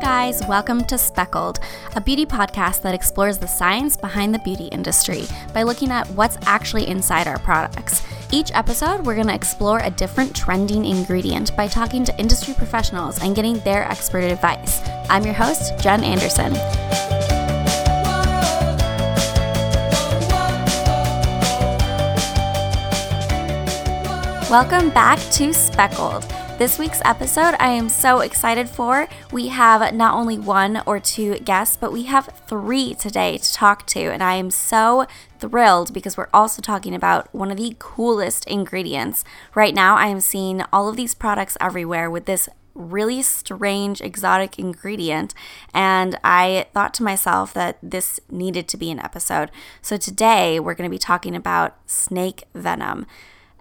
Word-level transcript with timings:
guys, 0.00 0.46
welcome 0.46 0.84
to 0.84 0.96
Speckled, 0.96 1.58
a 1.96 2.00
beauty 2.00 2.24
podcast 2.24 2.82
that 2.82 2.94
explores 2.94 3.36
the 3.36 3.48
science 3.48 3.96
behind 3.96 4.32
the 4.32 4.38
beauty 4.40 4.66
industry 4.66 5.24
by 5.52 5.64
looking 5.64 5.90
at 5.90 6.06
what's 6.10 6.38
actually 6.46 6.86
inside 6.86 7.26
our 7.26 7.38
products. 7.40 8.06
Each 8.30 8.52
episode, 8.54 9.04
we're 9.04 9.16
going 9.16 9.26
to 9.26 9.34
explore 9.34 9.80
a 9.80 9.90
different 9.90 10.36
trending 10.36 10.84
ingredient 10.84 11.56
by 11.56 11.66
talking 11.66 12.04
to 12.04 12.16
industry 12.16 12.54
professionals 12.54 13.20
and 13.22 13.34
getting 13.34 13.58
their 13.60 13.82
expert 13.90 14.22
advice. 14.22 14.80
I'm 15.10 15.24
your 15.24 15.34
host, 15.34 15.76
Jen 15.80 16.04
Anderson. 16.04 16.52
Welcome 24.48 24.90
back 24.90 25.18
to 25.32 25.52
Speckled. 25.52 26.37
This 26.58 26.76
week's 26.76 27.00
episode, 27.04 27.54
I 27.60 27.68
am 27.68 27.88
so 27.88 28.18
excited 28.18 28.68
for. 28.68 29.06
We 29.30 29.46
have 29.46 29.94
not 29.94 30.14
only 30.14 30.40
one 30.40 30.82
or 30.86 30.98
two 30.98 31.38
guests, 31.38 31.76
but 31.76 31.92
we 31.92 32.02
have 32.06 32.42
three 32.48 32.94
today 32.94 33.38
to 33.38 33.52
talk 33.52 33.86
to. 33.86 34.00
And 34.00 34.24
I 34.24 34.34
am 34.34 34.50
so 34.50 35.06
thrilled 35.38 35.94
because 35.94 36.16
we're 36.16 36.28
also 36.34 36.60
talking 36.60 36.96
about 36.96 37.32
one 37.32 37.52
of 37.52 37.58
the 37.58 37.76
coolest 37.78 38.44
ingredients. 38.48 39.22
Right 39.54 39.72
now, 39.72 39.94
I 39.94 40.08
am 40.08 40.20
seeing 40.20 40.64
all 40.72 40.88
of 40.88 40.96
these 40.96 41.14
products 41.14 41.56
everywhere 41.60 42.10
with 42.10 42.24
this 42.24 42.48
really 42.74 43.22
strange 43.22 44.00
exotic 44.00 44.58
ingredient 44.58 45.34
and 45.72 46.18
I 46.24 46.66
thought 46.74 46.92
to 46.94 47.04
myself 47.04 47.54
that 47.54 47.78
this 47.82 48.18
needed 48.32 48.66
to 48.68 48.76
be 48.76 48.90
an 48.90 48.98
episode. 48.98 49.52
So 49.80 49.96
today 49.96 50.58
we're 50.58 50.74
going 50.74 50.90
to 50.90 50.94
be 50.94 50.98
talking 50.98 51.36
about 51.36 51.76
snake 51.86 52.44
venom. 52.52 53.06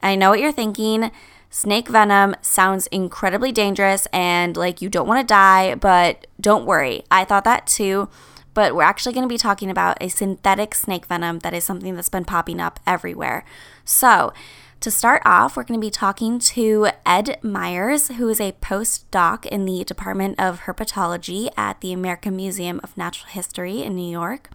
I 0.01 0.15
know 0.15 0.31
what 0.31 0.39
you're 0.39 0.51
thinking. 0.51 1.11
Snake 1.57 1.88
venom 1.88 2.35
sounds 2.43 2.85
incredibly 2.88 3.52
dangerous 3.52 4.07
and 4.13 4.55
like 4.55 4.79
you 4.79 4.90
don't 4.90 5.07
want 5.07 5.20
to 5.20 5.26
die, 5.26 5.73
but 5.73 6.27
don't 6.40 6.68
worry. 6.68 7.01
I 7.09 7.26
thought 7.26 7.45
that 7.45 7.65
too. 7.65 8.09
But 8.54 8.76
we're 8.76 8.84
actually 8.84 9.13
going 9.13 9.27
to 9.27 9.34
be 9.34 9.40
talking 9.40 9.71
about 9.71 9.98
a 9.99 10.07
synthetic 10.07 10.76
snake 10.76 11.07
venom 11.07 11.40
that 11.40 11.55
is 11.55 11.63
something 11.63 11.95
that's 11.95 12.09
been 12.09 12.26
popping 12.26 12.59
up 12.59 12.79
everywhere. 12.85 13.43
So, 13.85 14.34
to 14.82 14.91
start 14.91 15.23
off, 15.26 15.57
we're 15.57 15.63
going 15.63 15.79
to 15.79 15.84
be 15.84 15.90
talking 15.90 16.37
to 16.37 16.90
Ed 17.07 17.40
Myers, 17.41 18.10
who 18.10 18.29
is 18.29 18.39
a 18.39 18.51
postdoc 18.62 19.48
in 19.48 19.65
the 19.65 19.84
Department 19.84 20.39
of 20.39 20.62
Herpetology 20.62 21.49
at 21.57 21.82
the 21.82 21.91
American 21.91 22.35
Museum 22.35 22.79
of 22.84 22.95
Natural 22.95 23.32
History 23.32 23.82
in 23.82 23.95
New 23.95 24.12
York. 24.12 24.51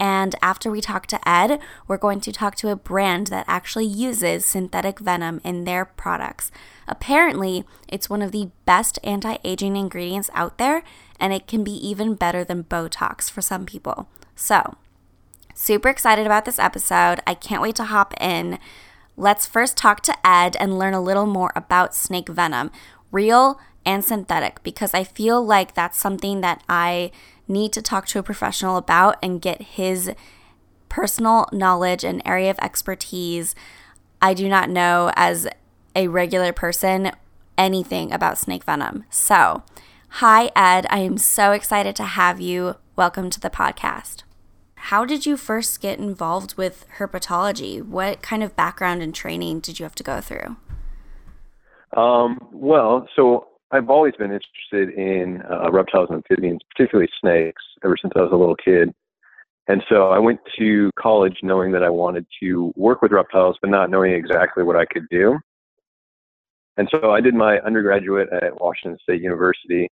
And 0.00 0.34
after 0.40 0.70
we 0.70 0.80
talk 0.80 1.06
to 1.08 1.28
Ed, 1.28 1.60
we're 1.86 1.98
going 1.98 2.20
to 2.22 2.32
talk 2.32 2.56
to 2.56 2.70
a 2.70 2.76
brand 2.76 3.26
that 3.26 3.44
actually 3.46 3.84
uses 3.84 4.46
synthetic 4.46 4.98
venom 4.98 5.42
in 5.44 5.64
their 5.64 5.84
products. 5.84 6.50
Apparently, 6.88 7.64
it's 7.86 8.08
one 8.08 8.22
of 8.22 8.32
the 8.32 8.50
best 8.64 8.98
anti 9.04 9.36
aging 9.44 9.76
ingredients 9.76 10.30
out 10.32 10.56
there, 10.56 10.82
and 11.20 11.34
it 11.34 11.46
can 11.46 11.62
be 11.62 11.72
even 11.86 12.14
better 12.14 12.42
than 12.42 12.64
Botox 12.64 13.30
for 13.30 13.42
some 13.42 13.66
people. 13.66 14.08
So, 14.34 14.78
super 15.54 15.90
excited 15.90 16.24
about 16.24 16.46
this 16.46 16.58
episode. 16.58 17.20
I 17.26 17.34
can't 17.34 17.60
wait 17.60 17.76
to 17.76 17.84
hop 17.84 18.14
in. 18.18 18.58
Let's 19.18 19.44
first 19.44 19.76
talk 19.76 20.00
to 20.04 20.26
Ed 20.26 20.56
and 20.58 20.78
learn 20.78 20.94
a 20.94 21.02
little 21.02 21.26
more 21.26 21.52
about 21.54 21.94
snake 21.94 22.30
venom, 22.30 22.70
real 23.12 23.60
and 23.84 24.02
synthetic, 24.02 24.62
because 24.62 24.94
I 24.94 25.04
feel 25.04 25.44
like 25.44 25.74
that's 25.74 25.98
something 25.98 26.40
that 26.40 26.62
I 26.70 27.10
need 27.50 27.72
to 27.74 27.82
talk 27.82 28.06
to 28.06 28.18
a 28.18 28.22
professional 28.22 28.76
about 28.76 29.16
and 29.22 29.42
get 29.42 29.60
his 29.62 30.12
personal 30.88 31.48
knowledge 31.52 32.04
and 32.04 32.22
area 32.24 32.50
of 32.50 32.58
expertise. 32.60 33.54
I 34.22 34.34
do 34.34 34.48
not 34.48 34.70
know 34.70 35.12
as 35.16 35.48
a 35.94 36.08
regular 36.08 36.52
person 36.52 37.12
anything 37.58 38.12
about 38.12 38.38
snake 38.38 38.64
venom. 38.64 39.04
So, 39.10 39.62
hi, 40.08 40.50
Ed. 40.56 40.86
I 40.88 41.00
am 41.00 41.18
so 41.18 41.52
excited 41.52 41.94
to 41.96 42.04
have 42.04 42.40
you. 42.40 42.76
Welcome 42.96 43.30
to 43.30 43.40
the 43.40 43.50
podcast. 43.50 44.22
How 44.74 45.04
did 45.04 45.26
you 45.26 45.36
first 45.36 45.80
get 45.82 45.98
involved 45.98 46.56
with 46.56 46.86
herpetology? 46.98 47.84
What 47.84 48.22
kind 48.22 48.42
of 48.42 48.56
background 48.56 49.02
and 49.02 49.14
training 49.14 49.60
did 49.60 49.78
you 49.78 49.84
have 49.84 49.94
to 49.96 50.02
go 50.02 50.20
through? 50.22 50.56
Um, 51.94 52.38
well, 52.50 53.06
so 53.14 53.46
I've 53.72 53.88
always 53.88 54.14
been 54.16 54.32
interested 54.32 54.98
in 54.98 55.42
uh, 55.50 55.70
reptiles 55.70 56.08
and 56.10 56.16
amphibians, 56.16 56.60
particularly 56.74 57.08
snakes, 57.20 57.62
ever 57.84 57.96
since 58.00 58.12
I 58.16 58.20
was 58.20 58.32
a 58.32 58.36
little 58.36 58.56
kid. 58.56 58.92
And 59.68 59.82
so 59.88 60.08
I 60.08 60.18
went 60.18 60.40
to 60.58 60.90
college 60.98 61.38
knowing 61.42 61.70
that 61.72 61.84
I 61.84 61.90
wanted 61.90 62.26
to 62.42 62.72
work 62.74 63.02
with 63.02 63.12
reptiles, 63.12 63.56
but 63.60 63.70
not 63.70 63.88
knowing 63.88 64.12
exactly 64.12 64.64
what 64.64 64.74
I 64.74 64.84
could 64.84 65.06
do. 65.10 65.38
And 66.76 66.88
so 66.90 67.12
I 67.12 67.20
did 67.20 67.34
my 67.34 67.58
undergraduate 67.60 68.28
at 68.32 68.60
Washington 68.60 68.98
State 69.02 69.22
University, 69.22 69.88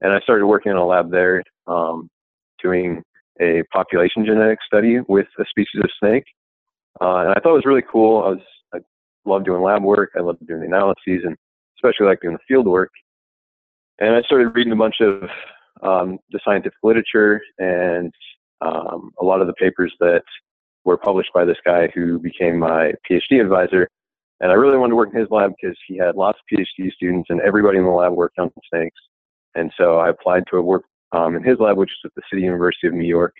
and 0.00 0.12
I 0.12 0.20
started 0.20 0.46
working 0.46 0.70
in 0.70 0.78
a 0.78 0.86
lab 0.86 1.10
there, 1.10 1.42
um, 1.66 2.08
doing 2.62 3.02
a 3.40 3.62
population 3.72 4.24
genetic 4.24 4.58
study 4.64 4.98
with 5.08 5.26
a 5.40 5.44
species 5.50 5.80
of 5.82 5.90
snake. 5.98 6.24
Uh, 7.00 7.18
and 7.18 7.30
I 7.30 7.40
thought 7.40 7.50
it 7.50 7.62
was 7.64 7.66
really 7.66 7.84
cool. 7.90 8.22
I 8.22 8.28
was 8.30 8.40
I 8.74 8.78
loved 9.24 9.46
doing 9.46 9.62
lab 9.62 9.82
work. 9.82 10.10
I 10.16 10.20
loved 10.20 10.46
doing 10.46 10.60
the 10.60 10.66
analyses, 10.66 11.24
and 11.24 11.36
especially 11.76 12.06
like 12.06 12.20
doing 12.20 12.34
the 12.34 12.44
field 12.46 12.66
work. 12.66 12.90
And 14.00 14.14
I 14.14 14.22
started 14.22 14.54
reading 14.54 14.72
a 14.72 14.76
bunch 14.76 14.96
of 15.00 15.28
um, 15.82 16.18
the 16.30 16.40
scientific 16.44 16.78
literature 16.82 17.40
and 17.58 18.12
um, 18.60 19.10
a 19.20 19.24
lot 19.24 19.40
of 19.40 19.46
the 19.46 19.54
papers 19.54 19.92
that 20.00 20.22
were 20.84 20.96
published 20.96 21.30
by 21.34 21.44
this 21.44 21.58
guy 21.64 21.88
who 21.94 22.18
became 22.18 22.58
my 22.58 22.92
PhD 23.08 23.40
advisor. 23.40 23.88
And 24.40 24.52
I 24.52 24.54
really 24.54 24.78
wanted 24.78 24.90
to 24.90 24.96
work 24.96 25.10
in 25.12 25.20
his 25.20 25.30
lab 25.30 25.52
because 25.60 25.76
he 25.86 25.96
had 25.96 26.14
lots 26.14 26.38
of 26.38 26.58
PhD 26.58 26.92
students 26.92 27.28
and 27.30 27.40
everybody 27.40 27.78
in 27.78 27.84
the 27.84 27.90
lab 27.90 28.12
worked 28.12 28.38
on 28.38 28.50
snakes. 28.70 29.00
And 29.54 29.72
so 29.76 29.98
I 29.98 30.10
applied 30.10 30.44
to 30.50 30.62
work 30.62 30.84
um, 31.12 31.34
in 31.34 31.42
his 31.42 31.58
lab, 31.58 31.76
which 31.76 31.90
is 31.90 31.98
at 32.04 32.14
the 32.14 32.22
City 32.30 32.42
University 32.42 32.86
of 32.86 32.94
New 32.94 33.06
York. 33.06 33.34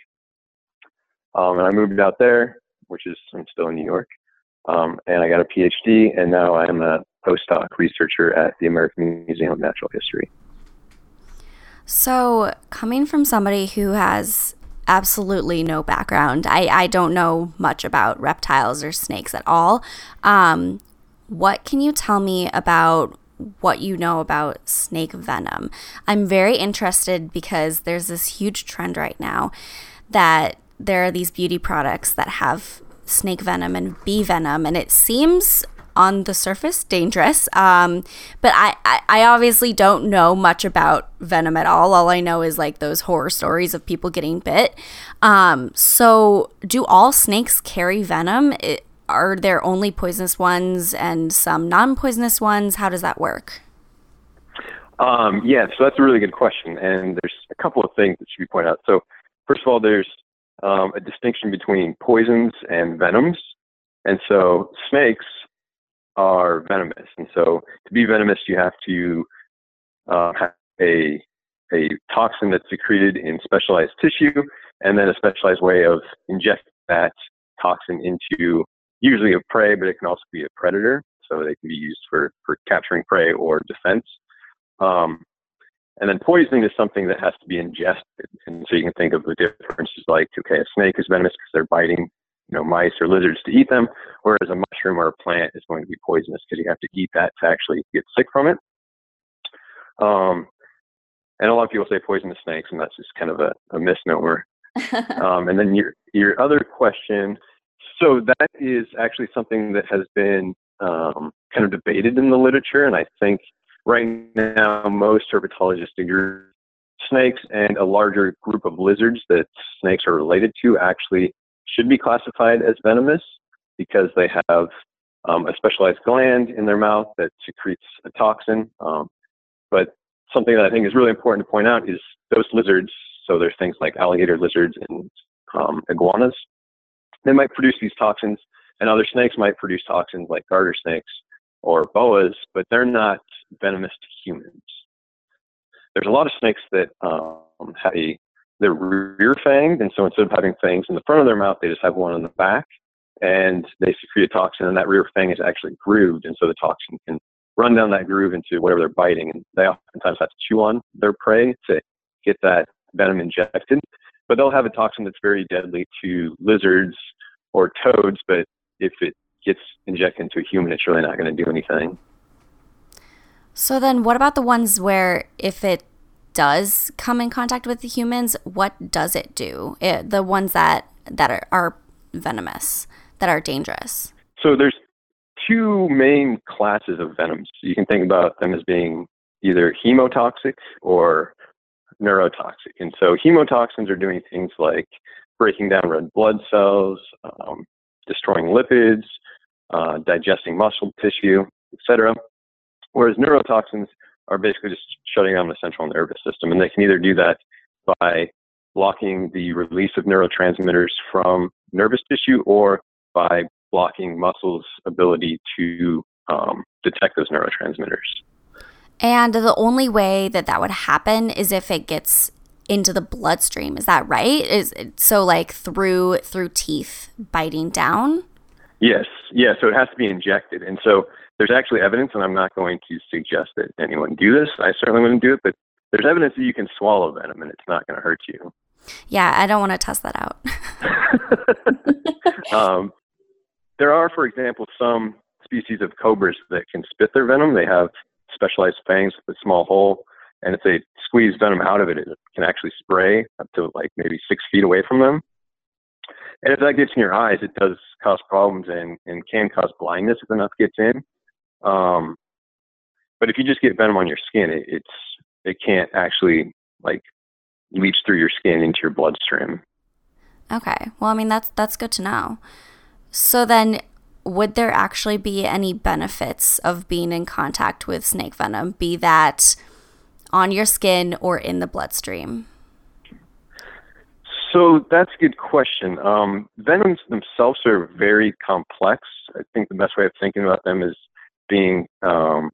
Um, 1.35 1.59
and 1.59 1.67
I 1.67 1.71
moved 1.71 1.99
out 1.99 2.15
there, 2.19 2.57
which 2.87 3.03
is, 3.05 3.17
I'm 3.33 3.45
still 3.51 3.69
in 3.69 3.75
New 3.75 3.85
York. 3.85 4.09
Um, 4.67 4.99
and 5.07 5.23
I 5.23 5.29
got 5.29 5.39
a 5.39 5.45
PhD, 5.45 6.19
and 6.19 6.29
now 6.29 6.55
I'm 6.55 6.81
a 6.81 6.99
postdoc 7.25 7.67
researcher 7.77 8.33
at 8.33 8.55
the 8.59 8.67
American 8.67 9.25
Museum 9.25 9.53
of 9.53 9.59
Natural 9.59 9.89
History. 9.93 10.29
So, 11.91 12.53
coming 12.69 13.07
from 13.07 13.25
somebody 13.25 13.65
who 13.65 13.93
has 13.93 14.55
absolutely 14.87 15.63
no 15.63 15.81
background, 15.81 16.45
I, 16.45 16.67
I 16.67 16.85
don't 16.85 17.15
know 17.15 17.51
much 17.57 17.83
about 17.83 18.21
reptiles 18.21 18.83
or 18.83 18.91
snakes 18.91 19.33
at 19.33 19.41
all. 19.47 19.83
Um, 20.21 20.81
what 21.29 21.63
can 21.63 21.81
you 21.81 21.91
tell 21.91 22.19
me 22.19 22.47
about 22.53 23.17
what 23.61 23.81
you 23.81 23.97
know 23.97 24.19
about 24.19 24.69
snake 24.69 25.13
venom? 25.13 25.71
I'm 26.07 26.27
very 26.27 26.57
interested 26.57 27.33
because 27.33 27.79
there's 27.79 28.05
this 28.05 28.39
huge 28.39 28.65
trend 28.65 28.95
right 28.95 29.19
now 29.19 29.51
that 30.11 30.57
there 30.79 31.03
are 31.05 31.11
these 31.11 31.31
beauty 31.31 31.57
products 31.57 32.13
that 32.13 32.27
have 32.27 32.83
snake 33.05 33.41
venom 33.41 33.75
and 33.75 33.95
bee 34.05 34.21
venom, 34.21 34.67
and 34.67 34.77
it 34.77 34.91
seems 34.91 35.65
on 35.95 36.23
the 36.23 36.33
surface 36.33 36.83
dangerous. 36.83 37.47
Um, 37.53 38.03
but 38.41 38.53
I, 38.55 38.75
I, 38.85 39.01
I, 39.09 39.23
obviously 39.25 39.73
don't 39.73 40.09
know 40.09 40.35
much 40.35 40.65
about 40.65 41.09
venom 41.19 41.57
at 41.57 41.65
all. 41.65 41.93
All 41.93 42.09
I 42.09 42.19
know 42.19 42.41
is 42.41 42.57
like 42.57 42.79
those 42.79 43.01
horror 43.01 43.29
stories 43.29 43.73
of 43.73 43.85
people 43.85 44.09
getting 44.09 44.39
bit. 44.39 44.75
Um, 45.21 45.71
so, 45.73 46.51
do 46.61 46.85
all 46.85 47.11
snakes 47.11 47.61
carry 47.61 48.03
venom? 48.03 48.53
It, 48.59 48.85
are 49.09 49.35
there 49.35 49.63
only 49.65 49.91
poisonous 49.91 50.37
ones 50.37 50.93
and 50.93 51.33
some 51.33 51.67
non 51.67 51.95
poisonous 51.95 52.39
ones? 52.39 52.75
How 52.75 52.89
does 52.89 53.01
that 53.01 53.19
work? 53.19 53.61
Um, 54.99 55.41
yeah, 55.45 55.65
so 55.77 55.83
that's 55.83 55.97
a 55.97 56.03
really 56.03 56.19
good 56.19 56.33
question. 56.33 56.77
And 56.77 57.17
there's 57.21 57.33
a 57.51 57.61
couple 57.61 57.81
of 57.83 57.91
things 57.95 58.17
that 58.19 58.27
should 58.29 58.43
be 58.43 58.47
pointed 58.47 58.69
out. 58.69 58.79
So, 58.85 59.01
first 59.47 59.61
of 59.65 59.67
all, 59.67 59.79
there's 59.79 60.07
um, 60.61 60.91
a 60.95 60.99
distinction 60.99 61.51
between 61.51 61.95
poisons 62.01 62.51
and 62.69 62.99
venoms. 62.99 63.37
And 64.05 64.19
so, 64.27 64.71
snakes 64.89 65.25
are 66.19 66.65
venomous. 66.67 67.07
And 67.17 67.27
so 67.33 67.61
to 67.87 67.93
be 67.93 68.03
venomous, 68.03 68.39
you 68.45 68.57
have 68.57 68.73
to 68.87 69.25
uh, 70.11 70.33
have 70.37 70.53
a, 70.81 71.23
a 71.73 71.89
toxin 72.13 72.51
that's 72.51 72.69
secreted 72.69 73.15
in 73.15 73.39
specialized 73.41 73.93
tissue 74.01 74.43
and 74.81 74.97
then 74.97 75.07
a 75.07 75.13
specialized 75.13 75.61
way 75.61 75.85
of 75.85 76.01
injecting 76.27 76.73
that 76.89 77.13
toxin 77.61 78.01
into 78.03 78.65
usually 78.99 79.33
a 79.33 79.39
prey, 79.49 79.75
but 79.75 79.87
it 79.87 79.97
can 79.97 80.09
also 80.09 80.21
be 80.33 80.43
a 80.43 80.47
predator. 80.57 81.01
So 81.31 81.39
they 81.39 81.55
can 81.55 81.69
be 81.69 81.75
used 81.75 82.01
for, 82.09 82.31
for 82.45 82.57
capturing 82.67 83.03
prey 83.07 83.31
or 83.31 83.61
defense. 83.67 84.05
Um, 84.79 85.23
and 86.01 86.09
then 86.09 86.19
poisoning 86.19 86.63
is 86.63 86.71
something 86.75 87.07
that 87.07 87.19
has 87.21 87.33
to 87.41 87.47
be 87.47 87.59
ingested. 87.59 88.27
And 88.47 88.65
so 88.69 88.75
you 88.75 88.83
can 88.83 88.93
think 88.97 89.13
of 89.13 89.23
the 89.23 89.35
differences 89.35 90.03
like, 90.07 90.27
okay, 90.39 90.59
a 90.59 90.65
snake 90.75 90.95
is 90.97 91.05
venomous 91.09 91.33
because 91.33 91.51
they're 91.53 91.67
biting 91.77 92.09
you 92.49 92.57
know, 92.57 92.63
mice 92.63 92.91
or 92.99 93.07
lizards 93.07 93.39
to 93.45 93.51
eat 93.51 93.69
them, 93.69 93.87
whereas 94.23 94.49
a 94.49 94.55
mushroom 94.55 94.97
or 94.97 95.07
a 95.07 95.23
plant 95.23 95.51
is 95.53 95.63
going 95.69 95.83
to 95.83 95.87
be 95.87 95.97
poisonous 96.05 96.41
because 96.49 96.63
you 96.63 96.69
have 96.69 96.79
to 96.79 96.87
eat 96.93 97.09
that 97.13 97.31
to 97.41 97.47
actually 97.47 97.83
get 97.93 98.03
sick 98.17 98.27
from 98.31 98.47
it. 98.47 98.57
Um, 100.01 100.47
and 101.39 101.49
a 101.49 101.53
lot 101.53 101.63
of 101.63 101.69
people 101.69 101.85
say 101.89 101.99
poisonous 102.05 102.37
snakes, 102.43 102.69
and 102.71 102.79
that's 102.79 102.95
just 102.95 103.09
kind 103.17 103.31
of 103.31 103.39
a, 103.39 103.53
a 103.71 103.79
misnomer. 103.79 104.45
um, 105.21 105.47
and 105.47 105.57
then 105.57 105.75
your 105.75 105.93
your 106.13 106.39
other 106.41 106.59
question, 106.59 107.37
so 108.01 108.21
that 108.25 108.49
is 108.59 108.85
actually 108.99 109.27
something 109.33 109.73
that 109.73 109.85
has 109.89 110.01
been 110.15 110.53
um, 110.79 111.31
kind 111.53 111.65
of 111.65 111.71
debated 111.71 112.17
in 112.17 112.29
the 112.29 112.37
literature, 112.37 112.85
and 112.85 112.95
I 112.95 113.05
think 113.19 113.41
right 113.85 114.07
now 114.35 114.87
most 114.89 115.25
herpetologists 115.33 115.97
agree 115.97 116.43
snakes 117.09 117.41
and 117.49 117.77
a 117.77 117.83
larger 117.83 118.35
group 118.41 118.65
of 118.65 118.77
lizards 118.77 119.21
that 119.29 119.45
snakes 119.81 120.03
are 120.05 120.15
related 120.15 120.51
to 120.61 120.77
actually 120.77 121.33
should 121.75 121.89
be 121.89 121.97
classified 121.97 122.61
as 122.61 122.75
venomous 122.83 123.21
because 123.77 124.09
they 124.15 124.29
have 124.49 124.67
um, 125.27 125.47
a 125.47 125.53
specialized 125.55 125.99
gland 126.05 126.49
in 126.49 126.65
their 126.65 126.77
mouth 126.77 127.07
that 127.17 127.31
secretes 127.45 127.83
a 128.05 128.11
toxin. 128.11 128.69
Um, 128.79 129.07
but 129.71 129.95
something 130.33 130.55
that 130.55 130.65
I 130.65 130.69
think 130.69 130.87
is 130.87 130.95
really 130.95 131.09
important 131.09 131.45
to 131.45 131.51
point 131.51 131.67
out 131.67 131.89
is 131.89 131.99
those 132.31 132.45
lizards. 132.53 132.91
So 133.25 133.37
there's 133.37 133.55
things 133.59 133.75
like 133.79 133.97
alligator 133.97 134.37
lizards 134.37 134.73
and 134.89 135.09
um, 135.53 135.81
iguanas. 135.89 136.35
They 137.25 137.33
might 137.33 137.51
produce 137.51 137.75
these 137.81 137.91
toxins, 137.99 138.39
and 138.79 138.89
other 138.89 139.05
snakes 139.11 139.37
might 139.37 139.57
produce 139.57 139.83
toxins 139.85 140.27
like 140.29 140.47
garter 140.49 140.73
snakes 140.81 141.11
or 141.61 141.83
boas, 141.93 142.35
but 142.53 142.65
they're 142.71 142.85
not 142.85 143.19
venomous 143.61 143.91
to 143.91 144.07
humans. 144.23 144.61
There's 145.93 146.07
a 146.07 146.11
lot 146.11 146.27
of 146.27 146.31
snakes 146.39 146.61
that 146.71 146.89
um, 147.01 147.73
have 147.81 147.95
a 147.95 148.17
they're 148.59 148.73
rear 148.73 149.35
fanged, 149.45 149.81
and 149.81 149.91
so 149.95 150.05
instead 150.05 150.25
of 150.25 150.31
having 150.31 150.53
fangs 150.61 150.85
in 150.89 150.95
the 150.95 151.01
front 151.05 151.21
of 151.21 151.25
their 151.25 151.35
mouth, 151.35 151.57
they 151.61 151.69
just 151.69 151.81
have 151.81 151.95
one 151.95 152.13
in 152.15 152.23
the 152.23 152.29
back, 152.29 152.65
and 153.21 153.65
they 153.79 153.95
secrete 153.99 154.25
a 154.25 154.27
toxin, 154.27 154.67
and 154.67 154.77
that 154.77 154.87
rear 154.87 155.09
fang 155.13 155.31
is 155.31 155.39
actually 155.45 155.75
grooved, 155.83 156.25
and 156.25 156.35
so 156.39 156.47
the 156.47 156.53
toxin 156.59 156.97
can 157.07 157.19
run 157.57 157.75
down 157.75 157.91
that 157.91 158.07
groove 158.07 158.33
into 158.33 158.61
whatever 158.61 158.79
they're 158.79 158.89
biting, 158.89 159.31
and 159.33 159.43
they 159.55 159.63
oftentimes 159.63 160.17
have 160.19 160.29
to 160.29 160.35
chew 160.47 160.61
on 160.61 160.81
their 160.93 161.13
prey 161.19 161.53
to 161.69 161.81
get 162.25 162.37
that 162.41 162.67
venom 162.93 163.19
injected. 163.19 163.79
But 164.27 164.37
they'll 164.37 164.51
have 164.51 164.65
a 164.65 164.69
toxin 164.69 165.05
that's 165.05 165.17
very 165.21 165.45
deadly 165.49 165.85
to 166.03 166.35
lizards 166.39 166.95
or 167.53 167.71
toads, 167.83 168.17
but 168.27 168.45
if 168.79 168.93
it 169.01 169.13
gets 169.45 169.59
injected 169.87 170.23
into 170.23 170.39
a 170.39 170.43
human, 170.49 170.71
it's 170.71 170.87
really 170.87 171.01
not 171.01 171.17
going 171.17 171.35
to 171.35 171.43
do 171.43 171.49
anything. 171.49 171.97
So 173.53 173.79
then, 173.79 174.03
what 174.03 174.15
about 174.15 174.35
the 174.35 174.41
ones 174.41 174.79
where 174.79 175.25
if 175.37 175.63
it 175.63 175.83
does 176.39 176.89
come 176.95 177.19
in 177.19 177.29
contact 177.29 177.67
with 177.67 177.81
the 177.81 177.87
humans, 177.89 178.33
what 178.45 178.89
does 178.89 179.13
it 179.13 179.35
do? 179.35 179.75
It, 179.81 180.09
the 180.09 180.23
ones 180.23 180.53
that 180.53 180.89
that 181.11 181.29
are, 181.29 181.45
are 181.51 181.75
venomous, 182.13 182.87
that 183.19 183.27
are 183.27 183.41
dangerous. 183.41 184.13
So 184.41 184.55
there's 184.55 184.75
two 185.45 185.89
main 185.89 186.39
classes 186.47 186.97
of 186.97 187.17
venoms. 187.17 187.49
You 187.61 187.75
can 187.75 187.85
think 187.87 188.05
about 188.05 188.39
them 188.39 188.53
as 188.53 188.63
being 188.65 189.05
either 189.43 189.75
hemotoxic 189.85 190.53
or 190.81 191.33
neurotoxic. 192.01 192.75
And 192.79 192.93
so 193.01 193.17
hemotoxins 193.21 193.89
are 193.89 193.97
doing 193.97 194.21
things 194.29 194.51
like 194.57 194.87
breaking 195.37 195.67
down 195.67 195.89
red 195.89 196.09
blood 196.13 196.37
cells, 196.49 196.99
um, 197.25 197.65
destroying 198.07 198.45
lipids, 198.45 199.03
uh, 199.71 199.97
digesting 200.05 200.55
muscle 200.55 200.93
tissue, 201.01 201.43
etc. 201.73 202.15
Whereas 202.93 203.17
neurotoxins 203.17 203.87
are 204.29 204.37
basically 204.37 204.69
just 204.69 204.81
shutting 205.15 205.33
down 205.33 205.47
the 205.47 205.55
central 205.61 205.87
nervous 205.87 206.17
system, 206.25 206.51
and 206.51 206.61
they 206.61 206.69
can 206.69 206.83
either 206.83 206.99
do 206.99 207.15
that 207.15 207.37
by 207.99 208.27
blocking 208.75 209.31
the 209.33 209.53
release 209.53 209.91
of 209.97 210.05
neurotransmitters 210.05 210.89
from 211.11 211.49
nervous 211.73 211.99
tissue 212.09 212.41
or 212.45 212.79
by 213.13 213.43
blocking 213.71 214.19
muscles' 214.19 214.65
ability 214.85 215.39
to 215.57 216.03
um, 216.31 216.63
detect 216.83 217.15
those 217.15 217.29
neurotransmitters. 217.29 217.97
And 218.99 219.33
the 219.33 219.55
only 219.55 219.89
way 219.89 220.27
that 220.29 220.45
that 220.45 220.59
would 220.59 220.71
happen 220.71 221.29
is 221.29 221.51
if 221.51 221.71
it 221.71 221.87
gets 221.87 222.31
into 222.69 222.93
the 222.93 223.01
bloodstream. 223.01 223.77
Is 223.77 223.85
that 223.85 224.07
right? 224.07 224.45
Is 224.45 224.71
it, 224.73 224.99
so 224.99 225.25
like 225.25 225.51
through 225.51 226.19
through 226.19 226.49
teeth 226.53 227.09
biting 227.31 227.71
down? 227.71 228.23
Yes. 228.79 229.05
Yeah. 229.33 229.53
So 229.59 229.67
it 229.67 229.73
has 229.73 229.89
to 229.89 229.95
be 229.95 230.05
injected, 230.05 230.61
and 230.61 230.79
so 230.83 231.07
there's 231.39 231.51
actually 231.55 231.79
evidence, 231.79 232.11
and 232.13 232.21
I'm 232.21 232.33
not 232.33 232.53
going 232.53 232.79
to 232.89 232.99
suggest 233.09 233.51
that 233.55 233.71
anyone 233.79 234.13
do 234.15 234.37
this. 234.37 234.49
I 234.59 234.73
certainly 234.77 235.01
wouldn't 235.01 235.21
do 235.21 235.33
it, 235.33 235.39
but 235.41 235.55
there's 235.91 236.05
evidence 236.07 236.33
that 236.35 236.43
you 236.43 236.53
can 236.53 236.67
swallow 236.77 237.11
venom 237.11 237.41
and 237.41 237.49
it's 237.49 237.63
not 237.67 237.87
going 237.87 237.95
to 237.95 238.01
hurt 238.01 238.19
you. 238.27 238.53
Yeah, 239.07 239.33
I 239.35 239.47
don't 239.47 239.59
want 239.59 239.71
to 239.71 239.77
test 239.77 240.03
that 240.03 240.15
out. 240.15 240.37
um, 242.53 242.91
there 243.79 243.93
are, 243.93 244.09
for 244.13 244.25
example, 244.25 244.65
some 244.77 245.15
species 245.43 245.79
of 245.81 245.93
cobras 246.01 246.37
that 246.49 246.65
can 246.71 246.83
spit 246.91 247.11
their 247.13 247.25
venom. 247.25 247.55
They 247.55 247.65
have 247.65 247.89
specialized 248.33 248.77
fangs 248.85 249.13
with 249.15 249.35
a 249.35 249.39
small 249.41 249.63
hole, 249.63 250.03
and 250.43 250.53
if 250.53 250.61
they 250.63 250.81
squeeze 251.05 251.33
venom 251.39 251.61
out 251.61 251.81
of 251.81 251.89
it, 251.89 251.97
it 251.97 252.07
can 252.35 252.43
actually 252.43 252.71
spray 252.79 253.25
up 253.39 253.49
to 253.55 253.71
like 253.73 253.91
maybe 253.97 254.19
six 254.29 254.43
feet 254.51 254.63
away 254.63 254.83
from 254.87 254.99
them. 254.99 255.21
And 256.43 256.53
if 256.53 256.59
that 256.59 256.77
gets 256.77 256.91
in 256.95 257.01
your 257.01 257.13
eyes, 257.13 257.39
it 257.41 257.51
does 257.59 257.77
cause 258.01 258.19
problems 258.29 258.67
and, 258.69 258.97
and 259.05 259.23
can 259.29 259.49
cause 259.49 259.71
blindness 259.79 260.17
if 260.21 260.31
enough 260.31 260.51
gets 260.57 260.75
in. 260.77 261.03
Um, 261.63 262.15
but 263.19 263.29
if 263.29 263.37
you 263.37 263.43
just 263.43 263.61
get 263.61 263.77
venom 263.77 263.97
on 263.97 264.07
your 264.07 264.17
skin, 264.27 264.49
it, 264.49 264.65
it's 264.67 264.87
it 265.45 265.57
can't 265.65 265.89
actually 265.93 266.53
like 266.83 267.01
leach 267.71 267.97
through 268.05 268.17
your 268.17 268.29
skin 268.29 268.61
into 268.61 268.79
your 268.81 268.91
bloodstream. 268.91 269.61
Okay. 270.51 270.87
Well, 270.99 271.09
I 271.09 271.13
mean 271.13 271.27
that's 271.27 271.49
that's 271.49 271.75
good 271.75 271.91
to 271.93 272.01
know. 272.01 272.37
So 273.11 273.45
then 273.45 273.79
would 274.23 274.55
there 274.55 274.71
actually 274.71 275.17
be 275.17 275.45
any 275.45 275.73
benefits 275.73 276.59
of 276.59 276.87
being 276.87 277.11
in 277.11 277.25
contact 277.25 277.87
with 277.87 278.05
snake 278.05 278.35
venom, 278.35 278.71
be 278.71 278.95
that 278.97 279.55
on 280.31 280.51
your 280.51 280.65
skin 280.65 281.17
or 281.19 281.37
in 281.37 281.59
the 281.59 281.67
bloodstream? 281.67 282.47
So 284.51 284.85
that's 284.89 285.11
a 285.15 285.21
good 285.21 285.37
question. 285.37 285.99
Um, 285.99 286.49
venoms 286.57 286.99
themselves 287.09 287.59
are 287.65 287.87
very 287.97 288.33
complex. 288.45 289.01
I 289.35 289.41
think 289.53 289.69
the 289.69 289.75
best 289.75 289.93
way 289.97 290.05
of 290.05 290.11
thinking 290.19 290.43
about 290.43 290.63
them 290.63 290.81
is 290.81 290.95
being 291.49 291.87
um, 292.03 292.51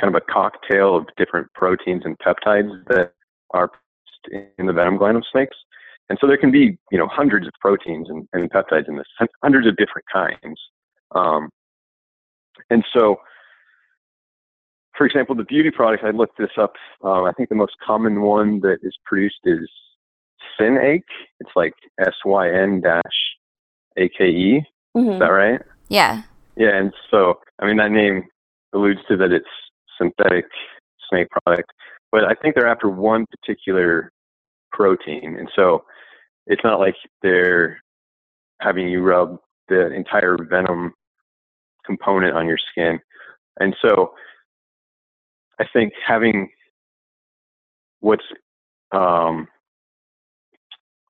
kind 0.00 0.14
of 0.14 0.20
a 0.20 0.32
cocktail 0.32 0.96
of 0.96 1.06
different 1.16 1.52
proteins 1.54 2.02
and 2.04 2.18
peptides 2.18 2.84
that 2.88 3.12
are 3.52 3.70
in 4.58 4.66
the 4.66 4.72
venom 4.72 4.96
gland 4.96 5.16
of 5.16 5.24
snakes. 5.30 5.56
And 6.08 6.18
so 6.20 6.26
there 6.26 6.36
can 6.36 6.50
be, 6.50 6.76
you 6.90 6.98
know, 6.98 7.06
hundreds 7.06 7.46
of 7.46 7.52
proteins 7.60 8.08
and, 8.10 8.28
and 8.32 8.50
peptides 8.50 8.88
in 8.88 8.96
this, 8.96 9.06
hundreds 9.42 9.66
of 9.66 9.76
different 9.76 10.06
kinds. 10.12 10.60
Um, 11.14 11.48
and 12.70 12.84
so, 12.94 13.16
for 14.96 15.06
example, 15.06 15.34
the 15.34 15.44
beauty 15.44 15.70
products, 15.70 16.02
I 16.06 16.10
looked 16.10 16.38
this 16.38 16.50
up. 16.58 16.74
Uh, 17.02 17.22
I 17.22 17.32
think 17.32 17.48
the 17.48 17.54
most 17.54 17.74
common 17.84 18.20
one 18.22 18.60
that 18.60 18.78
is 18.82 18.94
produced 19.04 19.40
is 19.44 19.68
Synake. 20.60 21.02
It's 21.40 21.50
like 21.56 21.74
S 22.00 22.14
Y 22.24 22.50
N 22.50 22.80
dash 22.80 23.02
A 23.96 24.08
K 24.08 24.26
E. 24.26 24.62
Mm-hmm. 24.96 25.10
Is 25.10 25.18
that 25.20 25.26
right? 25.26 25.60
Yeah. 25.88 26.22
Yeah, 26.56 26.76
and 26.76 26.92
so 27.10 27.40
I 27.60 27.66
mean 27.66 27.76
that 27.78 27.90
name 27.90 28.24
alludes 28.72 29.00
to 29.08 29.16
that 29.16 29.32
it's 29.32 29.46
synthetic 29.98 30.46
snake 31.10 31.28
product, 31.44 31.72
but 32.12 32.24
I 32.24 32.34
think 32.34 32.54
they're 32.54 32.68
after 32.68 32.88
one 32.88 33.26
particular 33.26 34.10
protein, 34.72 35.36
and 35.38 35.48
so 35.54 35.84
it's 36.46 36.62
not 36.64 36.80
like 36.80 36.94
they're 37.22 37.80
having 38.60 38.88
you 38.88 39.02
rub 39.02 39.38
the 39.68 39.92
entire 39.92 40.36
venom 40.48 40.92
component 41.84 42.36
on 42.36 42.46
your 42.46 42.58
skin, 42.70 43.00
and 43.60 43.74
so 43.82 44.14
I 45.60 45.64
think 45.72 45.92
having 46.06 46.48
what's 48.00 48.24
um, 48.92 49.48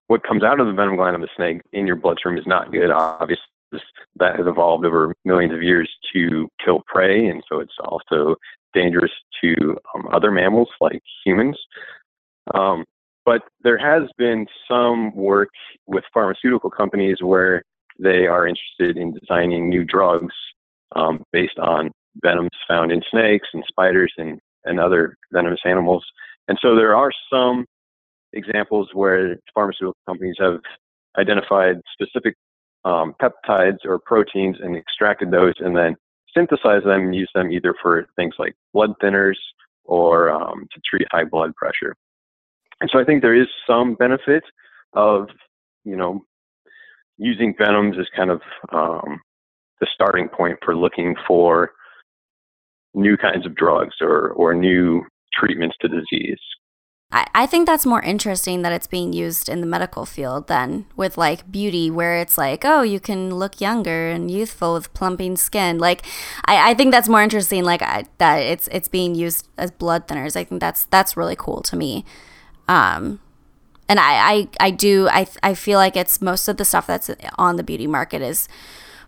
what 0.07 0.23
comes 0.23 0.43
out 0.43 0.61
of 0.61 0.67
the 0.67 0.73
venom 0.73 0.97
gland 0.97 1.17
of 1.17 1.23
the 1.23 1.29
snake 1.37 1.61
in 1.73 1.87
your 1.87 1.97
bloodstream 1.97 2.39
is 2.39 2.47
not 2.47 2.73
good. 2.73 2.91
Obviously, 2.91 3.43
that 4.17 4.37
has 4.37 4.47
evolved 4.47 4.85
over 4.85 5.15
millions 5.25 5.53
of 5.53 5.63
years 5.63 5.91
to 6.15 6.49
kill 6.65 6.83
prey, 6.87 7.27
and 7.27 7.43
so 7.49 7.61
it's 7.61 7.77
also 7.85 8.37
dangerous 8.73 9.13
to 9.43 9.55
um, 9.95 10.09
other 10.13 10.31
mammals 10.31 10.69
like 10.81 11.01
humans. 11.25 11.57
Um, 12.53 12.85
but 13.25 13.43
there 13.63 13.79
has 13.79 14.09
been 14.19 14.47
some 14.69 15.15
work 15.15 15.49
with 15.87 16.05
pharmaceutical 16.13 16.71
companies 16.71 17.19
where 17.23 17.63
they 17.99 18.27
are 18.27 18.47
interested 18.47 18.97
in 18.97 19.15
designing 19.15 19.69
new 19.69 19.85
drugs 19.85 20.35
um, 20.97 21.23
based 21.33 21.59
on 21.59 21.91
venoms 22.23 22.51
found 22.69 22.93
in 22.93 23.03
snakes 23.11 23.49
and 23.55 23.65
spiders 23.69 24.13
and, 24.19 24.39
and 24.65 24.79
other 24.79 25.17
venomous 25.33 25.61
animals. 25.65 26.05
And 26.49 26.59
so 26.61 26.75
there 26.75 26.95
are 26.95 27.11
some 27.33 27.65
examples 28.33 28.91
where 28.93 29.39
pharmaceutical 29.55 29.97
companies 30.07 30.37
have 30.39 30.61
identified 31.19 31.81
specific 31.93 32.35
um, 32.85 33.15
peptides 33.21 33.85
or 33.85 33.99
proteins 33.99 34.57
and 34.63 34.77
extracted 34.77 35.31
those 35.31 35.55
and 35.59 35.77
then 35.77 35.97
synthesized 36.37 36.85
them 36.85 37.03
and 37.03 37.15
used 37.15 37.31
them 37.35 37.51
either 37.51 37.75
for 37.81 38.07
things 38.17 38.35
like 38.39 38.55
blood 38.73 38.93
thinners 39.03 39.37
or 39.85 40.31
um, 40.31 40.67
to 40.73 40.81
treat 40.89 41.07
high 41.11 41.25
blood 41.25 41.55
pressure. 41.55 41.95
And 42.81 42.91
so 42.93 42.99
I 42.99 43.05
think 43.05 43.23
there 43.23 43.35
is 43.35 43.47
some 43.67 43.95
benefit 43.95 44.43
of, 44.95 45.29
you 45.85 45.97
know, 45.97 46.25
using 47.17 47.55
venoms 47.57 47.97
as 47.99 48.07
kind 48.17 48.31
of 48.31 48.41
um, 48.73 49.21
the 49.81 49.87
starting 49.95 50.29
point 50.29 50.59
for 50.65 50.77
looking 50.77 51.15
for 51.27 51.73
new 52.95 53.17
kinds 53.17 53.47
of 53.47 53.55
drugs 53.55 53.95
or, 54.01 54.31
or 54.31 54.55
new 54.55 55.03
treatments 55.33 55.77
to 55.81 55.89
disease. 55.89 56.39
I, 57.15 57.27
I 57.35 57.47
think 57.47 57.67
that's 57.67 57.87
more 57.87 58.03
interesting 58.03 58.63
that 58.63 58.73
it's 58.73 58.89
being 58.89 59.13
used 59.13 59.49
in 59.49 59.61
the 59.61 59.67
medical 59.67 60.05
field 60.05 60.49
than 60.49 60.87
with 60.97 61.17
like 61.17 61.51
beauty, 61.51 61.91
where 61.91 62.19
it's 62.19 62.37
like, 62.37 62.65
oh, 62.65 62.83
you 62.83 62.99
can 62.99 63.37
look 63.37 63.61
younger 63.61 64.11
and 64.11 64.31
youthful 64.31 64.75
with 64.75 64.93
plumping 64.95 65.37
skin. 65.37 65.79
Like, 65.79 66.03
I, 66.45 66.71
I 66.71 66.75
think 66.75 66.91
that's 66.91 67.09
more 67.09 67.23
interesting. 67.23 67.63
Like 67.63 67.83
I, 67.83 68.05
that 68.19 68.39
it's 68.39 68.69
it's 68.69 68.89
being 68.89 69.15
used 69.15 69.49
as 69.57 69.71
blood 69.71 70.09
thinners. 70.09 70.35
I 70.37 70.43
think 70.43 70.61
that's 70.61 70.87
that's 70.87 71.17
really 71.17 71.37
cool 71.37 71.63
to 71.63 71.77
me. 71.77 72.05
Um, 72.67 73.21
and 73.89 74.01
I, 74.01 74.33
I, 74.33 74.49
I 74.59 74.71
do, 74.71 75.09
I, 75.11 75.27
I 75.43 75.53
feel 75.55 75.79
like 75.79 75.97
it's 75.97 76.23
most 76.23 76.49
of 76.49 76.57
the 76.57 76.65
stuff 76.65 76.87
that's 76.87 77.11
on 77.37 77.57
the 77.57 77.63
beauty 77.63 77.87
market 77.87 78.23
is 78.23 78.49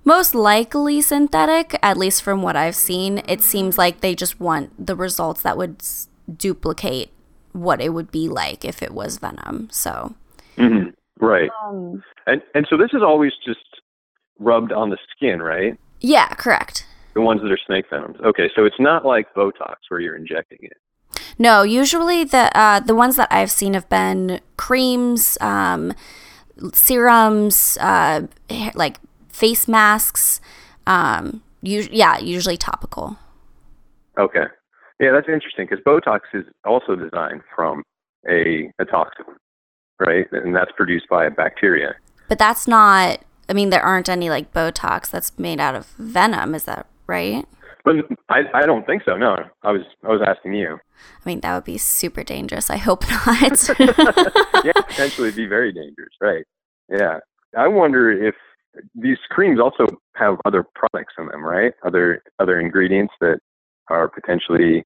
most 0.05 0.35
likely 0.35 1.01
synthetic, 1.01 1.79
at 1.83 1.97
least 1.97 2.23
from 2.23 2.43
what 2.43 2.57
I've 2.57 2.77
seen. 2.77 3.23
It 3.27 3.41
seems 3.41 3.79
like 3.79 4.01
they 4.01 4.15
just 4.15 4.39
want 4.39 4.87
the 4.87 4.95
results 4.95 5.41
that 5.43 5.57
would 5.57 5.77
s- 5.81 6.09
duplicate 6.37 7.11
what 7.57 7.81
it 7.81 7.91
would 7.91 8.11
be 8.11 8.29
like 8.29 8.65
if 8.65 8.83
it 8.83 8.93
was 8.93 9.19
venom. 9.19 9.69
So, 9.71 10.15
hmm 10.57 10.91
Right. 11.19 11.51
um, 11.65 12.03
And 12.27 12.43
and 12.55 12.67
so 12.69 12.77
this 12.77 12.91
is 12.93 13.03
always 13.03 13.33
just 13.45 13.65
rubbed 14.39 14.73
on 14.73 14.91
the 14.91 14.99
skin, 15.17 15.41
right? 15.43 15.79
yeah, 16.01 16.29
correct. 16.35 16.87
The 17.15 17.23
ones 17.23 17.41
that 17.43 17.51
are 17.51 17.59
snake 17.67 17.87
venoms. 17.89 18.19
Okay, 18.21 18.51
so 18.55 18.67
it's 18.67 18.79
not 18.79 19.05
like 19.07 19.33
Botox 19.35 19.77
where 19.89 20.01
you're 20.01 20.17
injecting 20.17 20.59
it. 20.61 20.77
No, 21.39 21.63
usually 21.63 22.25
the 22.25 22.55
uh, 22.57 22.81
the 22.81 22.95
ones 22.95 23.17
that 23.17 23.29
I've 23.31 23.51
seen 23.51 23.73
have 23.73 23.89
been 23.89 24.41
creams, 24.59 25.39
um, 25.41 25.95
serums, 26.75 27.79
uh, 27.81 28.27
hair- 28.51 28.73
like 28.75 28.99
face 29.29 29.67
masks. 29.69 30.41
Um, 30.87 31.43
us- 31.65 31.89
yeah, 31.91 32.19
usually 32.19 32.57
topical. 32.57 33.17
Okay. 34.19 34.45
Yeah, 35.01 35.13
that's 35.13 35.29
interesting 35.29 35.67
because 35.69 35.85
Botox 35.85 36.21
is 36.33 36.45
also 36.65 36.97
designed 36.97 37.43
from 37.55 37.83
a, 38.29 38.71
a 38.79 38.85
toxin, 38.85 39.27
right? 40.01 40.27
And 40.33 40.55
that's 40.55 40.73
produced 40.77 41.07
by 41.09 41.27
a 41.27 41.31
bacteria. 41.31 41.95
But 42.29 42.39
that's 42.39 42.67
not. 42.67 43.21
I 43.49 43.53
mean, 43.53 43.71
there 43.71 43.83
aren't 43.83 44.09
any 44.09 44.31
like 44.31 44.53
Botox 44.53 45.11
that's 45.11 45.39
made 45.39 45.61
out 45.61 45.75
of 45.75 45.87
venom. 45.99 46.55
Is 46.55 46.65
that 46.65 46.87
right? 47.07 47.47
But 47.85 47.97
I, 48.29 48.41
I 48.53 48.67
don't 48.67 48.85
think 48.85 49.03
so. 49.05 49.17
No, 49.17 49.37
I 49.63 49.71
was 49.71 49.83
I 50.03 50.09
was 50.09 50.21
asking 50.27 50.55
you. 50.55 50.75
I 50.75 51.29
mean, 51.29 51.41
that 51.41 51.55
would 51.55 51.65
be 51.65 51.79
super 51.79 52.25
dangerous. 52.25 52.71
I 52.71 52.79
hope 52.79 53.05
not. 53.09 53.69
yeah, 54.65 54.73
potentially 54.73 55.31
be 55.31 55.47
very 55.47 55.73
dangerous, 55.73 56.13
right? 56.21 56.45
Yeah. 56.89 57.19
I 57.57 57.69
wonder 57.69 58.11
if 58.11 58.35
these 58.95 59.19
creams 59.31 59.61
also 59.61 59.87
have 60.17 60.37
other 60.45 60.65
products 60.75 61.15
in 61.19 61.27
them, 61.29 61.45
right? 61.45 61.73
Other 61.85 62.23
other 62.39 62.59
ingredients 62.59 63.15
that 63.21 63.39
are 63.89 64.09
potentially 64.09 64.85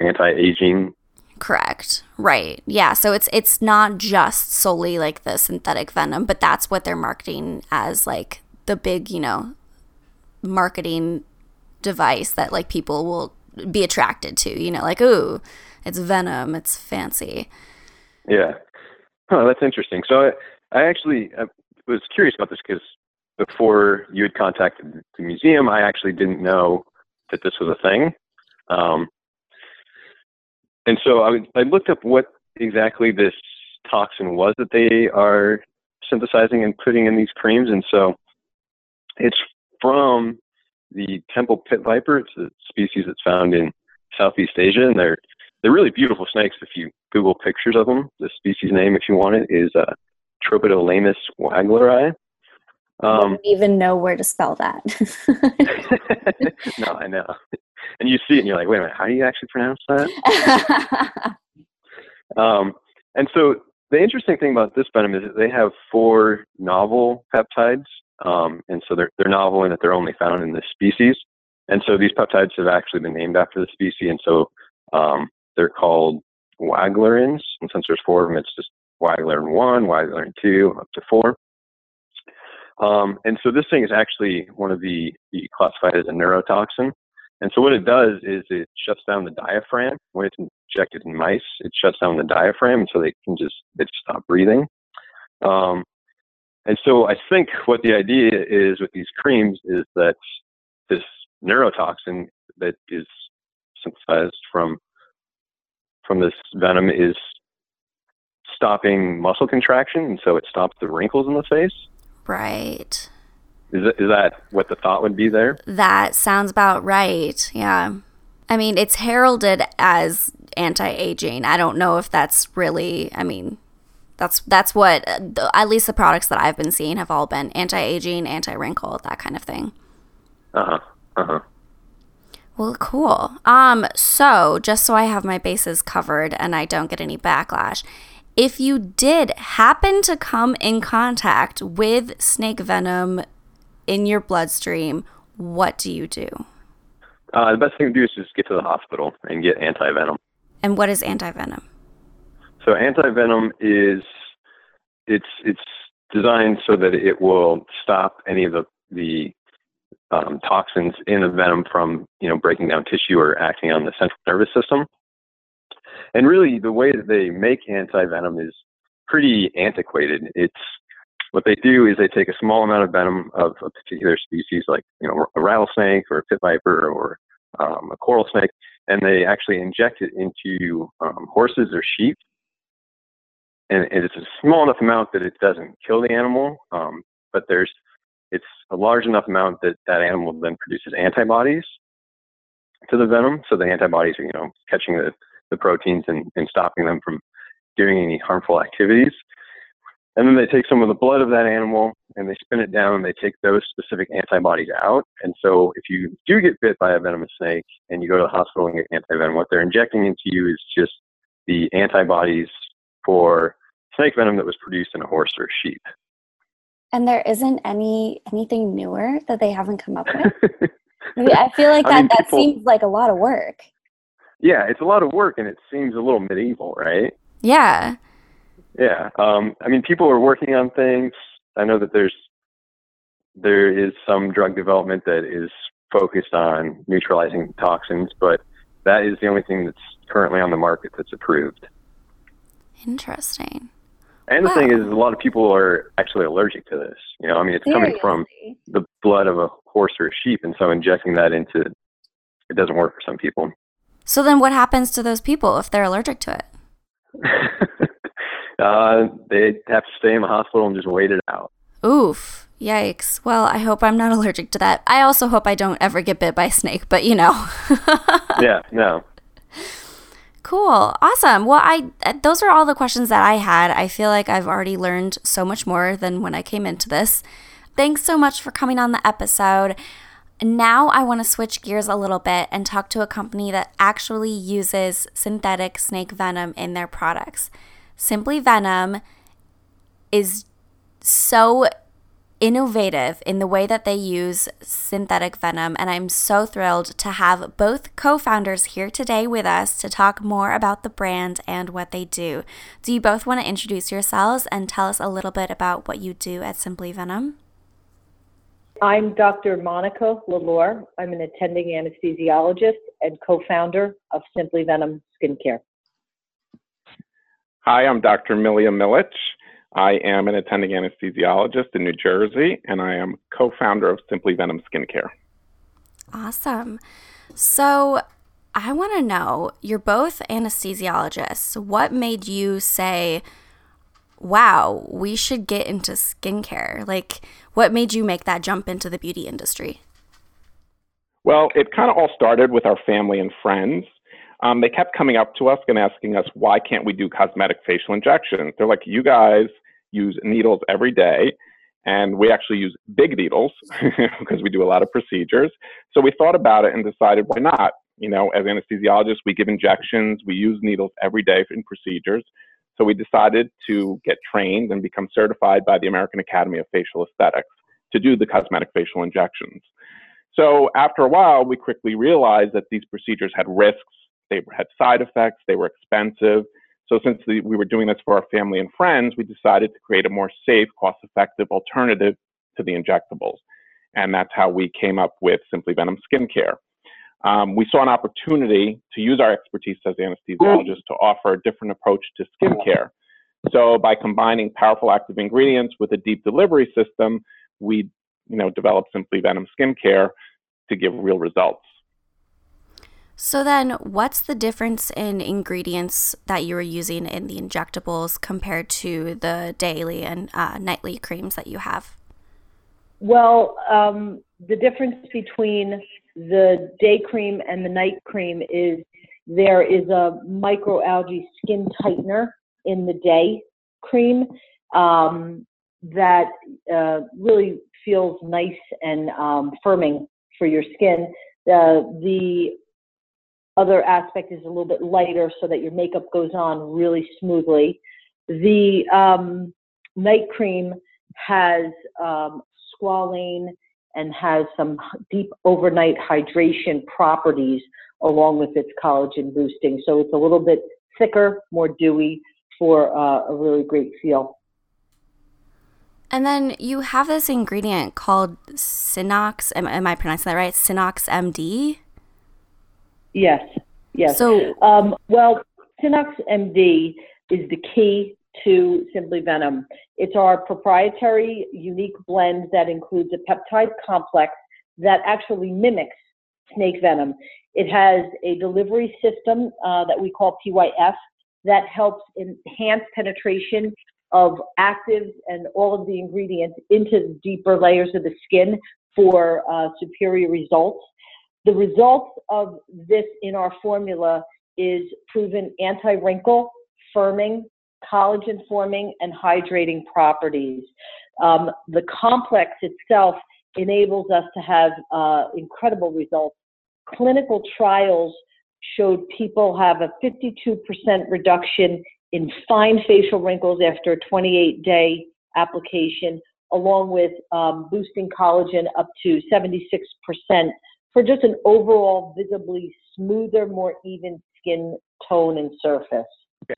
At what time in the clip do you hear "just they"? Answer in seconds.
93.36-93.84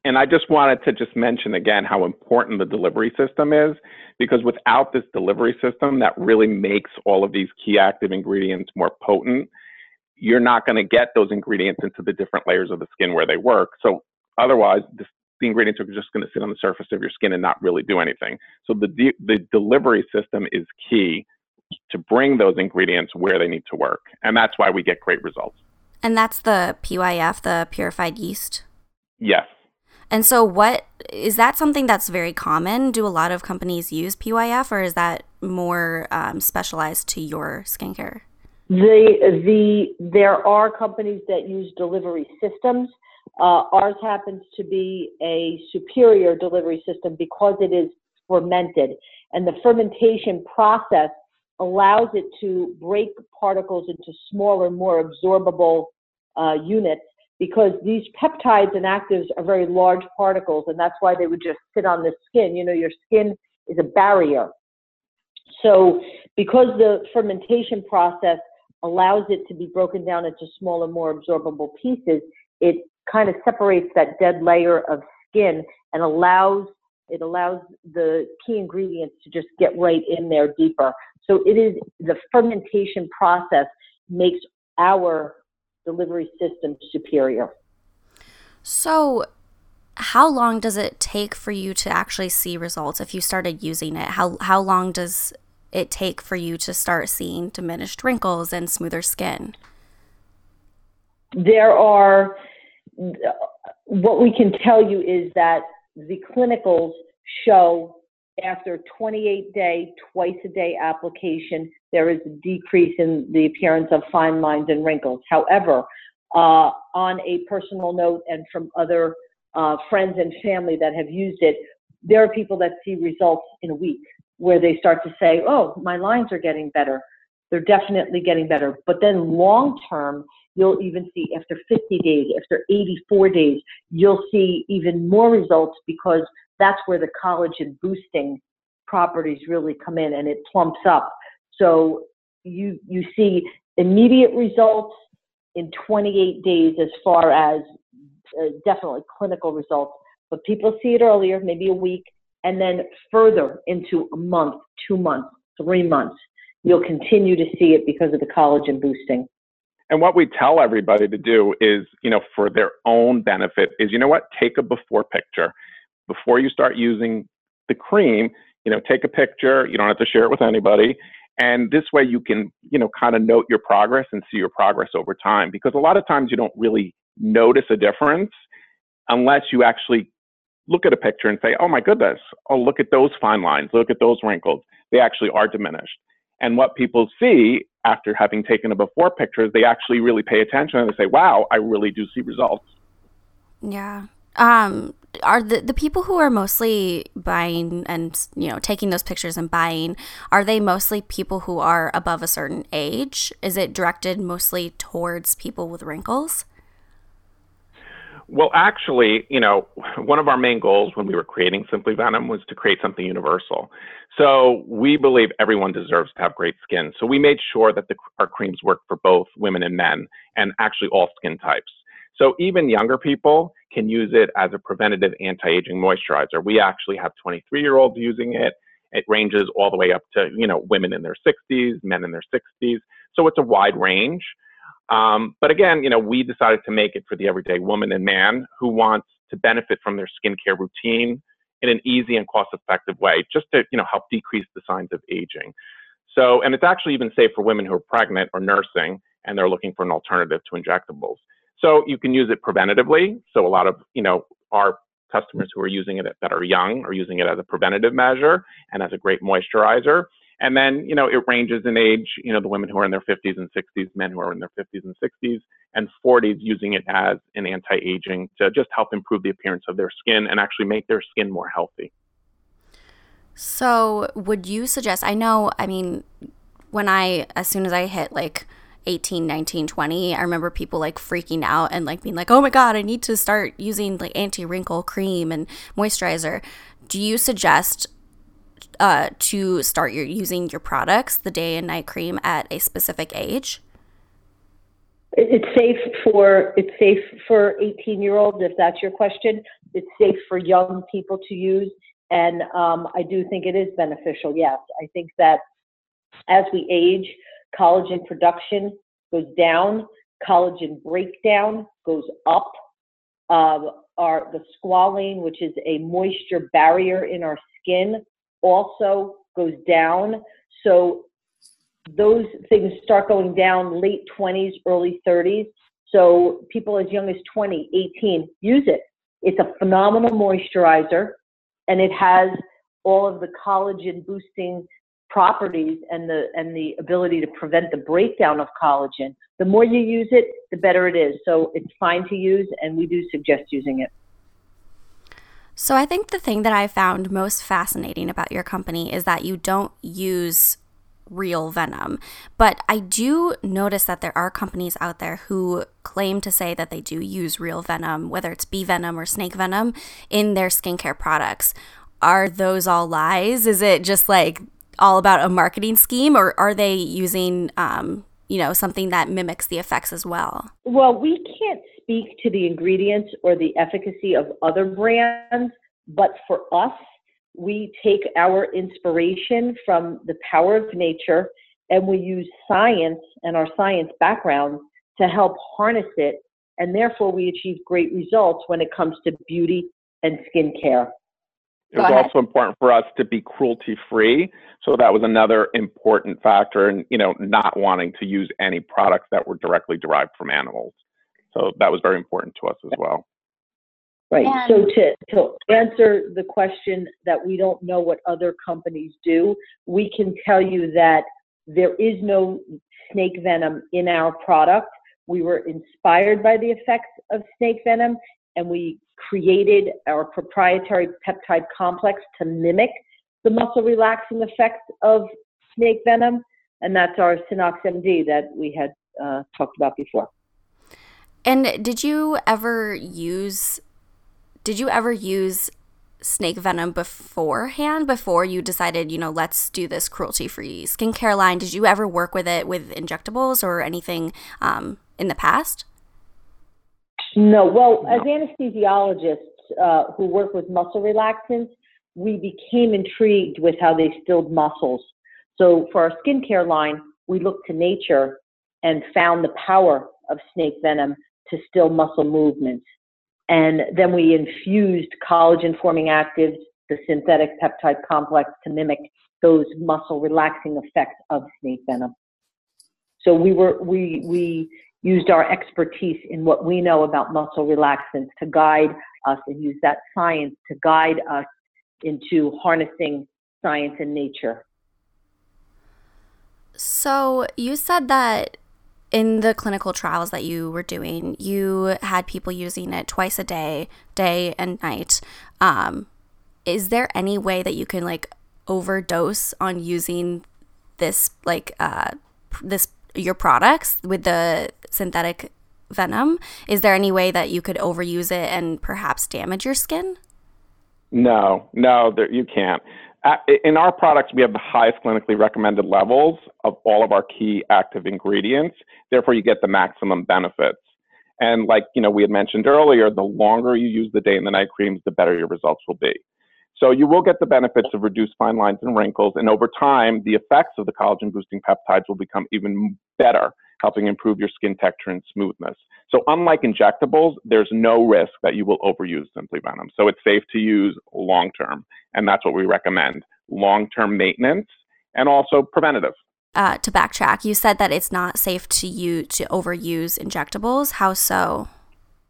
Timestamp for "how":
1.84-2.04, 89.96-90.28, 94.10-94.36, 94.40-94.60, 453.60-453.74, 550.72-550.92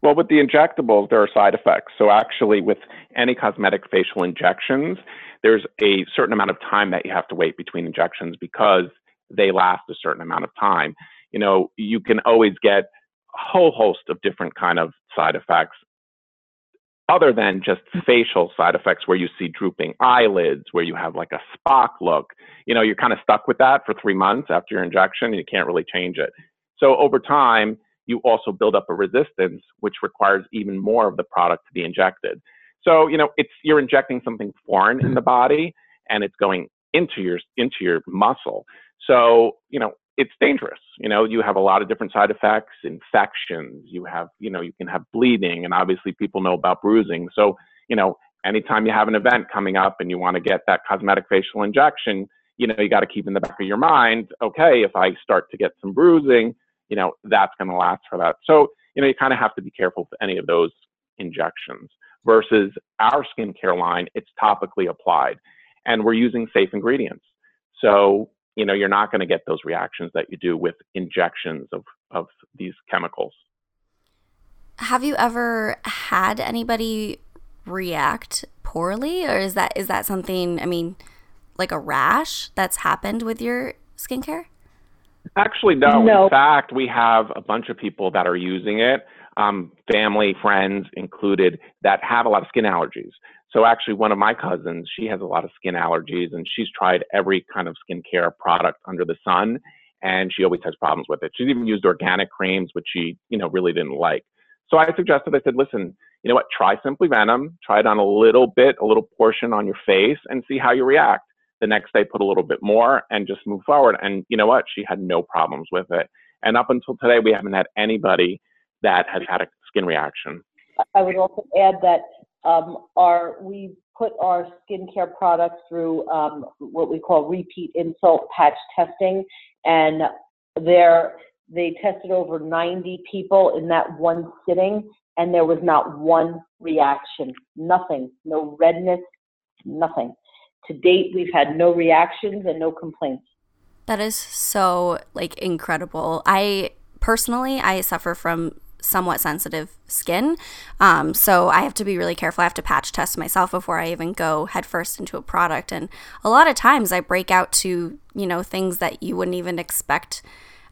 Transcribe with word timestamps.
Well, 0.02 0.14
with 0.14 0.28
the 0.28 0.36
injectables, 0.36 1.10
there 1.10 1.20
are 1.20 1.28
side 1.32 1.54
effects. 1.54 1.92
So 1.98 2.10
actually, 2.10 2.60
with 2.60 2.78
any 3.16 3.34
cosmetic 3.34 3.82
facial 3.90 4.22
injections, 4.22 4.98
there's 5.42 5.64
a 5.82 6.06
certain 6.16 6.32
amount 6.32 6.50
of 6.50 6.56
time 6.60 6.90
that 6.90 7.04
you 7.04 7.12
have 7.12 7.28
to 7.28 7.34
wait 7.34 7.56
between 7.56 7.86
injections 7.86 8.36
because 8.40 8.84
they 9.30 9.50
last 9.50 9.82
a 9.90 9.94
certain 10.00 10.22
amount 10.22 10.44
of 10.44 10.50
time. 10.58 10.94
You 11.32 11.38
know, 11.38 11.70
you 11.76 12.00
can 12.00 12.20
always 12.20 12.54
get 12.62 12.84
a 12.84 13.38
whole 13.38 13.72
host 13.72 14.00
of 14.08 14.20
different 14.22 14.54
kind 14.54 14.78
of 14.78 14.92
side 15.16 15.34
effects 15.34 15.76
other 17.08 17.32
than 17.32 17.60
just 17.64 17.80
mm-hmm. 17.94 18.00
facial 18.06 18.50
side 18.56 18.74
effects 18.74 19.06
where 19.06 19.16
you 19.16 19.28
see 19.38 19.48
drooping 19.48 19.94
eyelids, 20.00 20.64
where 20.72 20.84
you 20.84 20.94
have 20.94 21.14
like 21.14 21.32
a 21.32 21.40
Spock 21.56 21.90
look. 22.00 22.32
You 22.66 22.74
know, 22.74 22.82
you're 22.82 22.94
kind 22.94 23.12
of 23.12 23.18
stuck 23.22 23.46
with 23.46 23.58
that 23.58 23.82
for 23.84 23.94
three 24.00 24.14
months 24.14 24.48
after 24.50 24.74
your 24.74 24.84
injection 24.84 25.26
and 25.28 25.36
you 25.36 25.44
can't 25.50 25.66
really 25.66 25.84
change 25.92 26.18
it. 26.18 26.30
So 26.78 26.96
over 26.96 27.18
time, 27.18 27.78
you 28.06 28.18
also 28.18 28.52
build 28.52 28.74
up 28.74 28.86
a 28.90 28.94
resistance, 28.94 29.62
which 29.80 29.94
requires 30.02 30.44
even 30.52 30.78
more 30.78 31.08
of 31.08 31.16
the 31.16 31.24
product 31.24 31.64
to 31.66 31.72
be 31.72 31.84
injected. 31.84 32.40
So, 32.82 33.06
you 33.06 33.16
know, 33.16 33.30
it's 33.36 33.52
you're 33.62 33.78
injecting 33.78 34.20
something 34.24 34.52
foreign 34.66 35.00
in 35.00 35.14
the 35.14 35.20
mm-hmm. 35.20 35.24
body 35.24 35.74
and 36.10 36.22
it's 36.22 36.34
going 36.38 36.68
into 36.92 37.22
your 37.22 37.38
into 37.56 37.76
your 37.80 38.02
muscle. 38.06 38.64
So, 39.06 39.52
you 39.68 39.78
know, 39.78 39.92
it's 40.16 40.32
dangerous. 40.40 40.80
You 40.98 41.08
know, 41.08 41.24
you 41.24 41.42
have 41.42 41.56
a 41.56 41.60
lot 41.60 41.82
of 41.82 41.88
different 41.88 42.12
side 42.12 42.30
effects, 42.30 42.72
infections. 42.84 43.82
You 43.86 44.04
have, 44.04 44.28
you 44.38 44.50
know, 44.50 44.60
you 44.60 44.72
can 44.72 44.86
have 44.86 45.02
bleeding, 45.12 45.64
and 45.64 45.74
obviously 45.74 46.12
people 46.12 46.40
know 46.40 46.54
about 46.54 46.82
bruising. 46.82 47.28
So, 47.34 47.56
you 47.88 47.96
know, 47.96 48.16
anytime 48.44 48.86
you 48.86 48.92
have 48.92 49.08
an 49.08 49.14
event 49.14 49.46
coming 49.52 49.76
up 49.76 49.96
and 50.00 50.10
you 50.10 50.18
want 50.18 50.36
to 50.36 50.40
get 50.40 50.60
that 50.66 50.80
cosmetic 50.88 51.24
facial 51.28 51.62
injection, 51.62 52.28
you 52.56 52.66
know, 52.66 52.74
you 52.78 52.88
got 52.88 53.00
to 53.00 53.06
keep 53.06 53.26
in 53.26 53.34
the 53.34 53.40
back 53.40 53.58
of 53.60 53.66
your 53.66 53.76
mind, 53.76 54.28
okay, 54.40 54.82
if 54.82 54.94
I 54.94 55.10
start 55.22 55.50
to 55.50 55.56
get 55.56 55.72
some 55.80 55.92
bruising, 55.92 56.54
you 56.88 56.96
know, 56.96 57.12
that's 57.24 57.52
going 57.58 57.68
to 57.68 57.76
last 57.76 58.02
for 58.08 58.18
that. 58.18 58.36
So, 58.44 58.68
you 58.94 59.02
know, 59.02 59.08
you 59.08 59.14
kind 59.14 59.32
of 59.32 59.40
have 59.40 59.54
to 59.56 59.62
be 59.62 59.72
careful 59.72 60.06
with 60.08 60.22
any 60.22 60.38
of 60.38 60.46
those 60.46 60.70
injections 61.18 61.90
versus 62.24 62.72
our 63.00 63.26
skincare 63.36 63.78
line, 63.78 64.06
it's 64.14 64.30
topically 64.40 64.88
applied 64.88 65.38
and 65.86 66.04
we're 66.04 66.14
using 66.14 66.46
safe 66.54 66.70
ingredients. 66.72 67.24
So, 67.80 68.30
you 68.56 68.64
know, 68.64 68.72
you're 68.72 68.88
not 68.88 69.10
going 69.10 69.20
to 69.20 69.26
get 69.26 69.42
those 69.46 69.60
reactions 69.64 70.10
that 70.14 70.26
you 70.28 70.36
do 70.36 70.56
with 70.56 70.74
injections 70.94 71.68
of, 71.72 71.84
of 72.10 72.26
these 72.56 72.74
chemicals. 72.90 73.32
Have 74.78 75.04
you 75.04 75.14
ever 75.16 75.76
had 75.84 76.40
anybody 76.40 77.20
react 77.66 78.44
poorly 78.62 79.24
or 79.24 79.38
is 79.38 79.54
that 79.54 79.72
is 79.76 79.86
that 79.86 80.04
something 80.04 80.60
I 80.60 80.66
mean 80.66 80.96
like 81.56 81.72
a 81.72 81.78
rash 81.78 82.50
that's 82.54 82.78
happened 82.78 83.22
with 83.22 83.40
your 83.40 83.74
skincare? 83.96 84.46
Actually, 85.36 85.74
no. 85.74 86.02
no. 86.02 86.24
In 86.24 86.30
fact, 86.30 86.72
we 86.72 86.86
have 86.86 87.26
a 87.34 87.40
bunch 87.40 87.68
of 87.68 87.78
people 87.78 88.10
that 88.10 88.26
are 88.26 88.36
using 88.36 88.80
it, 88.80 89.06
um, 89.36 89.72
family, 89.90 90.34
friends 90.42 90.86
included, 90.94 91.58
that 91.82 92.00
have 92.02 92.26
a 92.26 92.28
lot 92.28 92.42
of 92.42 92.48
skin 92.48 92.64
allergies. 92.64 93.10
So 93.54 93.64
actually, 93.64 93.94
one 93.94 94.10
of 94.10 94.18
my 94.18 94.34
cousins, 94.34 94.90
she 94.98 95.06
has 95.06 95.20
a 95.20 95.24
lot 95.24 95.44
of 95.44 95.50
skin 95.54 95.74
allergies, 95.74 96.34
and 96.34 96.44
she's 96.56 96.66
tried 96.76 97.04
every 97.14 97.46
kind 97.54 97.68
of 97.68 97.76
skincare 97.88 98.36
product 98.36 98.80
under 98.88 99.04
the 99.04 99.14
sun, 99.22 99.60
and 100.02 100.32
she 100.34 100.42
always 100.42 100.60
has 100.64 100.74
problems 100.74 101.06
with 101.08 101.22
it. 101.22 101.30
She's 101.36 101.46
even 101.46 101.64
used 101.64 101.84
organic 101.84 102.30
creams, 102.30 102.70
which 102.72 102.86
she, 102.92 103.16
you 103.28 103.38
know, 103.38 103.48
really 103.48 103.72
didn't 103.72 103.96
like. 103.96 104.24
So 104.68 104.76
I 104.76 104.92
suggested, 104.96 105.36
I 105.36 105.40
said, 105.44 105.54
listen, 105.54 105.96
you 106.24 106.28
know 106.28 106.34
what? 106.34 106.46
Try 106.56 106.74
Simply 106.82 107.06
Venom. 107.06 107.56
Try 107.64 107.78
it 107.78 107.86
on 107.86 107.98
a 107.98 108.04
little 108.04 108.48
bit, 108.48 108.74
a 108.82 108.84
little 108.84 109.08
portion 109.16 109.52
on 109.52 109.66
your 109.66 109.78
face, 109.86 110.18
and 110.28 110.42
see 110.48 110.58
how 110.58 110.72
you 110.72 110.84
react. 110.84 111.22
The 111.60 111.68
next 111.68 111.92
day, 111.92 112.04
put 112.04 112.20
a 112.20 112.24
little 112.24 112.42
bit 112.42 112.58
more, 112.60 113.02
and 113.10 113.24
just 113.24 113.46
move 113.46 113.60
forward. 113.64 113.96
And 114.02 114.26
you 114.28 114.36
know 114.36 114.48
what? 114.48 114.64
She 114.74 114.84
had 114.88 115.00
no 115.00 115.22
problems 115.22 115.68
with 115.70 115.86
it. 115.90 116.10
And 116.42 116.56
up 116.56 116.70
until 116.70 116.96
today, 117.00 117.20
we 117.20 117.30
haven't 117.30 117.52
had 117.52 117.66
anybody 117.78 118.40
that 118.82 119.06
has 119.08 119.22
had 119.28 119.42
a 119.42 119.46
skin 119.68 119.86
reaction. 119.86 120.42
I 120.94 121.02
would 121.02 121.16
also 121.16 121.44
add 121.56 121.76
that 121.82 122.00
um, 122.44 122.86
our 122.96 123.36
we 123.40 123.74
put 123.96 124.12
our 124.20 124.46
skincare 124.68 125.14
products 125.16 125.62
through 125.68 126.06
um, 126.08 126.44
what 126.58 126.90
we 126.90 126.98
call 126.98 127.28
repeat 127.28 127.70
insult 127.74 128.28
patch 128.36 128.54
testing, 128.76 129.24
and 129.64 130.02
there 130.60 131.16
they 131.48 131.76
tested 131.82 132.10
over 132.10 132.38
90 132.40 133.02
people 133.10 133.56
in 133.58 133.68
that 133.68 133.98
one 133.98 134.32
sitting, 134.48 134.88
and 135.16 135.32
there 135.32 135.44
was 135.44 135.58
not 135.62 135.98
one 135.98 136.40
reaction, 136.60 137.32
nothing, 137.56 138.10
no 138.24 138.56
redness, 138.58 139.00
nothing. 139.64 140.14
To 140.68 140.74
date, 140.74 141.12
we've 141.14 141.32
had 141.32 141.56
no 141.56 141.74
reactions 141.74 142.46
and 142.46 142.58
no 142.58 142.72
complaints. 142.72 143.24
That 143.86 144.00
is 144.00 144.16
so 144.16 144.98
like 145.12 145.36
incredible. 145.38 146.22
I 146.24 146.70
personally, 147.00 147.60
I 147.60 147.82
suffer 147.82 148.14
from 148.14 148.58
somewhat 148.84 149.20
sensitive 149.20 149.70
skin. 149.86 150.36
Um, 150.78 151.14
so 151.14 151.48
I 151.48 151.62
have 151.62 151.74
to 151.74 151.84
be 151.84 151.96
really 151.96 152.14
careful. 152.14 152.42
I 152.42 152.44
have 152.44 152.54
to 152.54 152.62
patch 152.62 152.92
test 152.92 153.16
myself 153.16 153.50
before 153.50 153.78
I 153.78 153.90
even 153.90 154.12
go 154.12 154.46
headfirst 154.46 155.00
into 155.00 155.16
a 155.16 155.22
product. 155.22 155.72
And 155.72 155.88
a 156.22 156.28
lot 156.28 156.48
of 156.48 156.54
times 156.54 156.92
I 156.92 157.00
break 157.00 157.30
out 157.30 157.50
to, 157.52 157.98
you 158.14 158.26
know, 158.26 158.42
things 158.42 158.78
that 158.78 159.02
you 159.02 159.16
wouldn't 159.16 159.36
even 159.36 159.58
expect. 159.58 160.22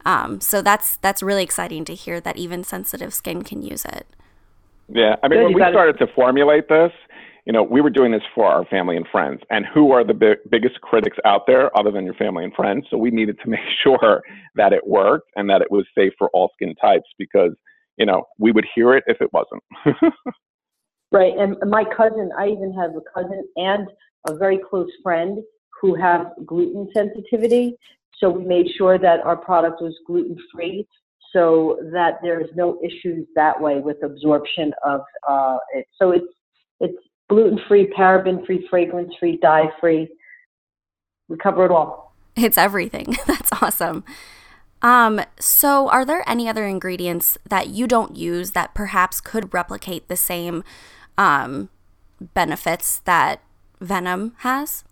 Um, 0.04 0.40
so 0.40 0.62
that's 0.62 0.96
that's 0.96 1.22
really 1.22 1.42
exciting 1.42 1.84
to 1.86 1.94
hear 1.94 2.20
that 2.20 2.36
even 2.36 2.64
sensitive 2.64 3.14
skin 3.14 3.42
can 3.42 3.62
use 3.62 3.84
it. 3.84 4.06
Yeah, 4.88 5.16
I 5.22 5.28
mean, 5.28 5.42
when 5.42 5.54
we 5.54 5.60
started 5.60 5.96
to 5.98 6.06
formulate 6.14 6.68
this, 6.68 6.92
you 7.46 7.52
know, 7.52 7.62
we 7.62 7.80
were 7.80 7.90
doing 7.90 8.12
this 8.12 8.22
for 8.34 8.46
our 8.46 8.64
family 8.66 8.96
and 8.96 9.06
friends. 9.10 9.40
And 9.50 9.64
who 9.66 9.92
are 9.92 10.04
the 10.04 10.14
bi- 10.14 10.36
biggest 10.50 10.80
critics 10.80 11.16
out 11.24 11.46
there 11.46 11.76
other 11.76 11.90
than 11.90 12.04
your 12.04 12.14
family 12.14 12.44
and 12.44 12.54
friends? 12.54 12.86
So 12.90 12.96
we 12.98 13.10
needed 13.10 13.38
to 13.42 13.50
make 13.56 13.60
sure 13.82 14.22
that 14.54 14.72
it 14.72 14.86
worked 14.86 15.30
and 15.36 15.48
that 15.50 15.62
it 15.62 15.70
was 15.70 15.86
safe 15.96 16.12
for 16.18 16.28
all 16.30 16.50
skin 16.54 16.74
types 16.74 17.08
because 17.18 17.52
you 17.96 18.06
know, 18.06 18.24
we 18.38 18.52
would 18.52 18.66
hear 18.74 18.94
it 18.94 19.04
if 19.06 19.20
it 19.20 19.30
wasn't. 19.32 19.62
right. 21.12 21.32
And 21.38 21.56
my 21.70 21.84
cousin, 21.96 22.30
I 22.38 22.48
even 22.48 22.72
have 22.74 22.90
a 22.96 23.02
cousin 23.14 23.46
and 23.56 23.88
a 24.28 24.36
very 24.36 24.58
close 24.58 24.90
friend 25.02 25.38
who 25.80 25.94
have 25.94 26.26
gluten 26.46 26.88
sensitivity. 26.94 27.76
So 28.18 28.30
we 28.30 28.44
made 28.44 28.66
sure 28.76 28.98
that 28.98 29.20
our 29.20 29.36
product 29.36 29.82
was 29.82 29.94
gluten 30.06 30.36
free 30.54 30.86
so 31.32 31.78
that 31.92 32.18
there's 32.22 32.48
no 32.54 32.78
issues 32.84 33.26
that 33.34 33.60
way 33.60 33.80
with 33.80 33.96
absorption 34.04 34.72
of 34.84 35.00
uh, 35.28 35.56
it. 35.74 35.86
So 36.00 36.12
it's 36.12 36.26
it's 36.80 36.98
gluten 37.28 37.58
free, 37.68 37.92
paraben 37.96 38.44
free, 38.46 38.66
fragrance 38.68 39.12
free, 39.18 39.38
dye 39.40 39.70
free. 39.80 40.08
We 41.28 41.36
cover 41.38 41.64
it 41.64 41.70
all. 41.70 42.14
It's 42.36 42.58
everything. 42.58 43.16
That's 43.26 43.50
awesome. 43.60 44.04
Um, 44.82 45.20
so, 45.38 45.88
are 45.88 46.04
there 46.04 46.28
any 46.28 46.48
other 46.48 46.66
ingredients 46.66 47.38
that 47.48 47.68
you 47.68 47.86
don't 47.86 48.16
use 48.16 48.50
that 48.50 48.74
perhaps 48.74 49.20
could 49.20 49.54
replicate 49.54 50.08
the 50.08 50.16
same 50.16 50.64
um, 51.16 51.68
benefits 52.34 52.98
that 53.04 53.40
venom 53.80 54.34
has? 54.38 54.84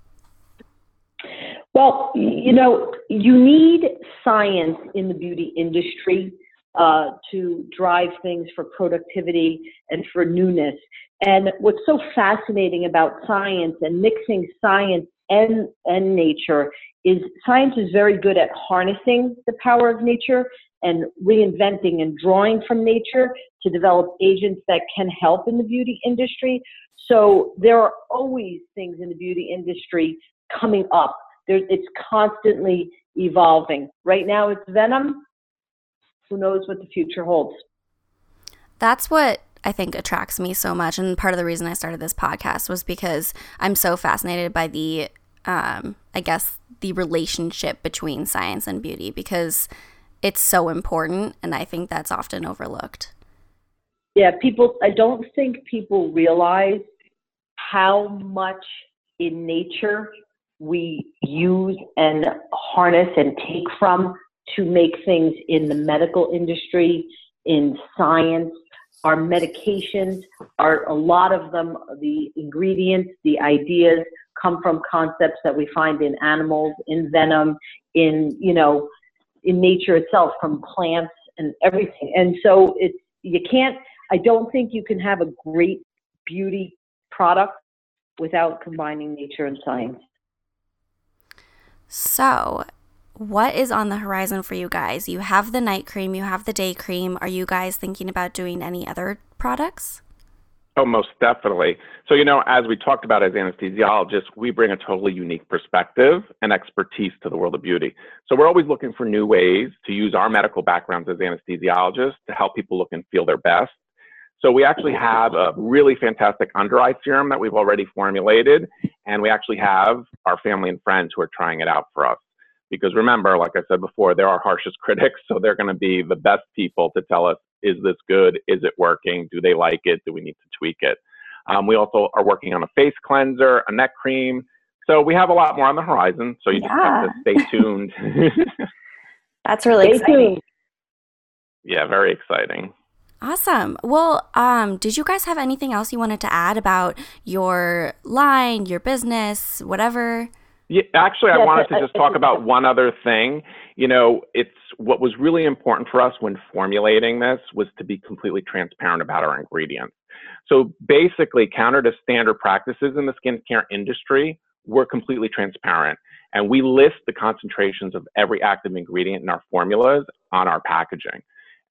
Well, 1.75 2.13
you 2.15 2.53
know, 2.53 2.93
you 3.09 3.37
need 3.37 3.83
science 4.25 4.79
in 4.95 5.09
the 5.09 5.15
beauty 5.15 5.53
industry 5.57 6.33
uh, 6.75 7.13
to 7.31 7.67
drive 7.77 8.11
things 8.23 8.49
for 8.55 8.65
productivity 8.65 9.61
and 9.91 10.05
for 10.13 10.25
newness. 10.25 10.75
And 11.23 11.51
what's 11.61 11.81
so 11.85 12.01
fascinating 12.15 12.87
about 12.87 13.21
science 13.27 13.77
and 13.83 14.01
mixing 14.01 14.49
science 14.61 15.07
and, 15.31 15.69
and 15.87 16.15
nature 16.15 16.71
is 17.05 17.19
science 17.47 17.75
is 17.77 17.91
very 17.93 18.19
good 18.19 18.37
at 18.37 18.51
harnessing 18.55 19.35
the 19.47 19.55
power 19.63 19.89
of 19.89 20.03
nature 20.03 20.45
and 20.83 21.05
reinventing 21.25 22.03
and 22.03 22.19
drawing 22.19 22.63
from 22.67 22.85
nature 22.85 23.31
to 23.63 23.71
develop 23.71 24.17
agents 24.23 24.61
that 24.69 24.81
can 24.97 25.09
help 25.09 25.49
in 25.49 25.59
the 25.59 25.65
beauty 25.65 26.01
industry. 26.05 26.63
So 27.07 27.53
there 27.59 27.79
are 27.79 27.93
always 28.11 28.61
things 28.75 28.99
in 29.01 29.09
the 29.09 29.15
beauty 29.15 29.51
industry 29.55 30.17
coming 30.59 30.87
up. 30.93 31.17
There, 31.47 31.61
it's 31.69 31.87
constantly 32.11 32.91
evolving. 33.17 33.89
Right 34.05 34.27
now 34.27 34.49
it's 34.49 34.63
venom. 34.69 35.23
Who 36.29 36.39
knows 36.39 36.67
what 36.67 36.79
the 36.79 36.87
future 36.87 37.25
holds? 37.25 37.57
That's 38.79 39.11
what 39.11 39.43
I 39.65 39.73
think 39.73 39.95
attracts 39.95 40.41
me 40.41 40.55
so 40.55 40.75
much. 40.75 40.99
And 40.99 41.19
part 41.19 41.35
of 41.35 41.39
the 41.39 41.45
reason 41.45 41.67
I 41.67 41.75
started 41.75 42.01
this 42.01 42.15
podcast 42.15 42.69
was 42.69 42.83
because 42.83 43.35
I'm 43.59 43.75
so 43.75 43.97
fascinated 43.97 44.53
by 44.53 44.69
the 44.69 45.11
um, 45.45 45.97
I 46.15 46.21
guess, 46.21 46.59
the 46.81 46.93
relationship 46.93 47.83
between 47.83 48.27
science 48.27 48.67
and 48.67 48.83
beauty 48.83 49.11
because 49.11 49.69
it's 50.23 50.41
so 50.41 50.69
important. 50.69 51.37
And 51.43 51.55
I 51.55 51.65
think 51.65 51.91
that's 51.91 52.11
often 52.11 52.45
overlooked. 52.45 53.13
Yeah, 54.15 54.33
people, 54.41 54.77
I 54.83 54.91
don't 54.91 55.25
think 55.35 55.65
people 55.65 56.11
realize 56.13 56.81
how 57.57 58.09
much 58.09 58.65
in 59.19 59.47
nature 59.47 60.11
we 60.59 61.13
use 61.23 61.79
and 61.97 62.27
harness 62.53 63.09
and 63.17 63.37
take 63.49 63.65
from 63.79 64.15
to 64.57 64.65
make 64.65 64.93
things 65.05 65.35
in 65.49 65.69
the 65.69 65.75
medical 65.75 66.31
industry, 66.35 67.07
in 67.45 67.79
science, 67.97 68.53
our 69.05 69.17
medications 69.17 70.23
are 70.59 70.85
a 70.85 70.95
lot 70.95 71.33
of 71.33 71.53
them, 71.53 71.77
the 72.01 72.31
ingredients, 72.37 73.11
the 73.25 73.41
ideas 73.41 74.01
come 74.41 74.63
from 74.63 74.81
concepts 74.91 75.39
that 75.45 75.57
we 75.57 75.69
find 75.75 76.03
in 76.03 76.17
animals, 76.23 76.75
in 76.87 77.11
venom, 77.11 77.57
in, 77.95 78.37
you 78.41 78.55
know, 78.55 78.89
in 79.45 79.61
nature 79.61 79.97
itself, 79.97 80.33
from 80.41 80.63
plants 80.63 81.13
and 81.39 81.55
everything. 81.63 82.13
And 82.17 82.37
so 82.43 82.75
it's, 82.79 82.97
you 83.23 83.41
can't, 83.51 83.77
I 84.11 84.17
don't 84.19 84.51
think 84.53 84.73
you 84.73 84.85
can 84.85 84.99
have 85.01 85.21
a 85.21 85.27
great 85.45 85.83
beauty 86.27 86.77
product 87.11 87.55
without 88.19 88.61
combining 88.61 89.15
nature 89.15 89.47
and 89.47 89.59
science. 89.65 89.99
So, 91.89 92.65
what 93.15 93.55
is 93.55 93.73
on 93.73 93.89
the 93.89 93.99
horizon 93.99 94.43
for 94.43 94.55
you 94.55 94.69
guys? 94.69 95.09
You 95.09 95.19
have 95.19 95.53
the 95.53 95.61
night 95.61 95.87
cream, 95.87 96.15
you 96.15 96.23
have 96.23 96.45
the 96.45 96.53
day 96.53 96.73
cream. 96.73 97.19
Are 97.21 97.29
you 97.29 97.45
guys 97.47 97.77
thinking 97.77 98.09
about 98.09 98.33
doing 98.33 98.63
any 98.63 98.87
other 98.87 99.19
products? 99.39 100.03
Oh, 100.81 100.87
most 100.87 101.09
definitely. 101.21 101.77
So, 102.09 102.15
you 102.15 102.25
know, 102.25 102.43
as 102.47 102.67
we 102.67 102.75
talked 102.75 103.05
about 103.05 103.23
as 103.23 103.33
anesthesiologists, 103.33 104.31
we 104.35 104.51
bring 104.51 104.71
a 104.71 104.79
totally 104.79 105.13
unique 105.13 105.47
perspective 105.47 106.23
and 106.41 106.55
expertise 106.55 107.13
to 107.23 107.29
the 107.29 107.37
world 107.37 107.55
of 107.55 107.61
beauty. 107.61 107.95
So, 108.27 108.35
we're 108.35 108.47
always 108.47 108.65
looking 108.65 108.95
for 108.95 109.05
new 109.05 109.27
ways 109.27 109.69
to 109.85 109.93
use 109.93 110.15
our 110.15 110.31
medical 110.31 110.63
backgrounds 110.63 111.07
as 111.11 111.19
anesthesiologists 111.19 112.15
to 112.29 112.35
help 112.35 112.57
people 112.57 112.79
look 112.79 112.89
and 112.93 113.05
feel 113.11 113.27
their 113.27 113.37
best. 113.37 113.73
So, 114.41 114.51
we 114.51 114.65
actually 114.65 114.95
have 114.95 115.35
a 115.35 115.53
really 115.55 115.97
fantastic 115.97 116.49
under 116.55 116.81
eye 116.81 116.95
serum 117.05 117.29
that 117.29 117.39
we've 117.39 117.53
already 117.53 117.85
formulated, 117.95 118.67
and 119.07 119.21
we 119.21 119.29
actually 119.29 119.59
have 119.59 120.03
our 120.25 120.39
family 120.39 120.71
and 120.71 120.81
friends 120.83 121.13
who 121.15 121.21
are 121.21 121.31
trying 121.37 121.61
it 121.61 121.69
out 121.69 121.89
for 121.93 122.07
us. 122.07 122.17
Because 122.71 122.95
remember, 122.95 123.37
like 123.37 123.53
I 123.55 123.61
said 123.69 123.83
before, 123.83 124.15
they're 124.15 124.29
our 124.29 124.41
harshest 124.41 124.79
critics, 124.83 125.21
so 125.29 125.39
they're 125.43 125.57
going 125.57 125.67
to 125.67 125.79
be 125.79 126.01
the 126.01 126.17
best 126.17 126.45
people 126.57 126.91
to 126.97 127.03
tell 127.03 127.27
us, 127.27 127.37
is 127.63 127.77
this 127.83 127.97
good? 128.09 128.41
Is 128.49 128.61
it 128.63 128.75
working? 128.79 129.29
Do 129.31 129.41
they 129.41 129.55
like 129.55 129.81
it? 129.85 130.01
Do 130.07 130.13
we 130.13 130.21
need 130.21 130.33
to 130.35 130.59
tweak 130.59 130.79
it? 130.81 130.99
Um, 131.47 131.67
we 131.67 131.75
also 131.77 132.09
are 132.15 132.25
working 132.25 132.55
on 132.55 132.63
a 132.63 132.69
face 132.75 132.95
cleanser, 133.05 133.63
a 133.69 133.73
neck 133.73 133.91
cream. 134.01 134.45
So 134.87 135.01
we 135.01 135.15
have 135.15 135.29
a 135.31 135.33
lot 135.33 135.57
more 135.57 135.67
on 135.67 135.77
the 135.77 135.83
horizon. 135.83 136.37
So 136.43 136.51
you 136.51 136.61
yeah. 136.63 136.69
just 136.69 136.81
have 136.83 137.39
to 137.39 137.45
stay 137.45 137.51
tuned. 137.51 137.93
That's 139.45 139.67
really 139.67 139.87
stay 139.87 139.97
exciting. 139.97 140.17
Tuned. 140.17 140.41
Yeah, 141.65 141.87
very 141.87 142.13
exciting. 142.13 142.73
Awesome. 143.23 143.77
Well, 143.85 144.31
um, 144.35 144.79
did 144.79 144.97
you 144.97 145.05
guys 145.05 145.25
have 145.25 145.37
anything 145.37 145.73
else 145.75 145.93
you 145.93 145.99
wanted 145.99 146.21
to 146.21 146.33
add 146.33 146.57
about 146.57 146.99
your 147.25 147.93
line, 148.03 148.65
your 148.65 148.81
business, 148.81 149.61
whatever? 149.61 150.31
Yeah, 150.71 150.83
actually, 150.95 151.33
I 151.33 151.39
wanted 151.39 151.67
to 151.71 151.81
just 151.81 151.95
talk 151.95 152.15
about 152.15 152.45
one 152.45 152.65
other 152.65 152.93
thing. 153.03 153.43
You 153.75 153.89
know, 153.89 154.21
it's 154.35 154.51
what 154.77 155.01
was 155.01 155.13
really 155.19 155.45
important 155.45 155.89
for 155.91 156.01
us 156.01 156.15
when 156.21 156.39
formulating 156.53 157.19
this 157.19 157.41
was 157.53 157.67
to 157.79 157.85
be 157.85 157.99
completely 157.99 158.41
transparent 158.43 159.03
about 159.03 159.25
our 159.25 159.41
ingredients. 159.41 159.97
So 160.47 160.73
basically, 160.87 161.49
counter 161.49 161.83
to 161.83 161.91
standard 162.05 162.39
practices 162.39 162.95
in 162.97 163.07
the 163.07 163.15
skincare 163.15 163.65
industry, 163.73 164.39
we're 164.65 164.87
completely 164.87 165.29
transparent. 165.29 165.99
And 166.35 166.49
we 166.49 166.63
list 166.63 166.99
the 167.05 167.15
concentrations 167.15 167.97
of 167.97 168.07
every 168.17 168.41
active 168.41 168.77
ingredient 168.77 169.25
in 169.25 169.29
our 169.29 169.43
formulas 169.51 170.05
on 170.31 170.47
our 170.47 170.61
packaging. 170.61 171.21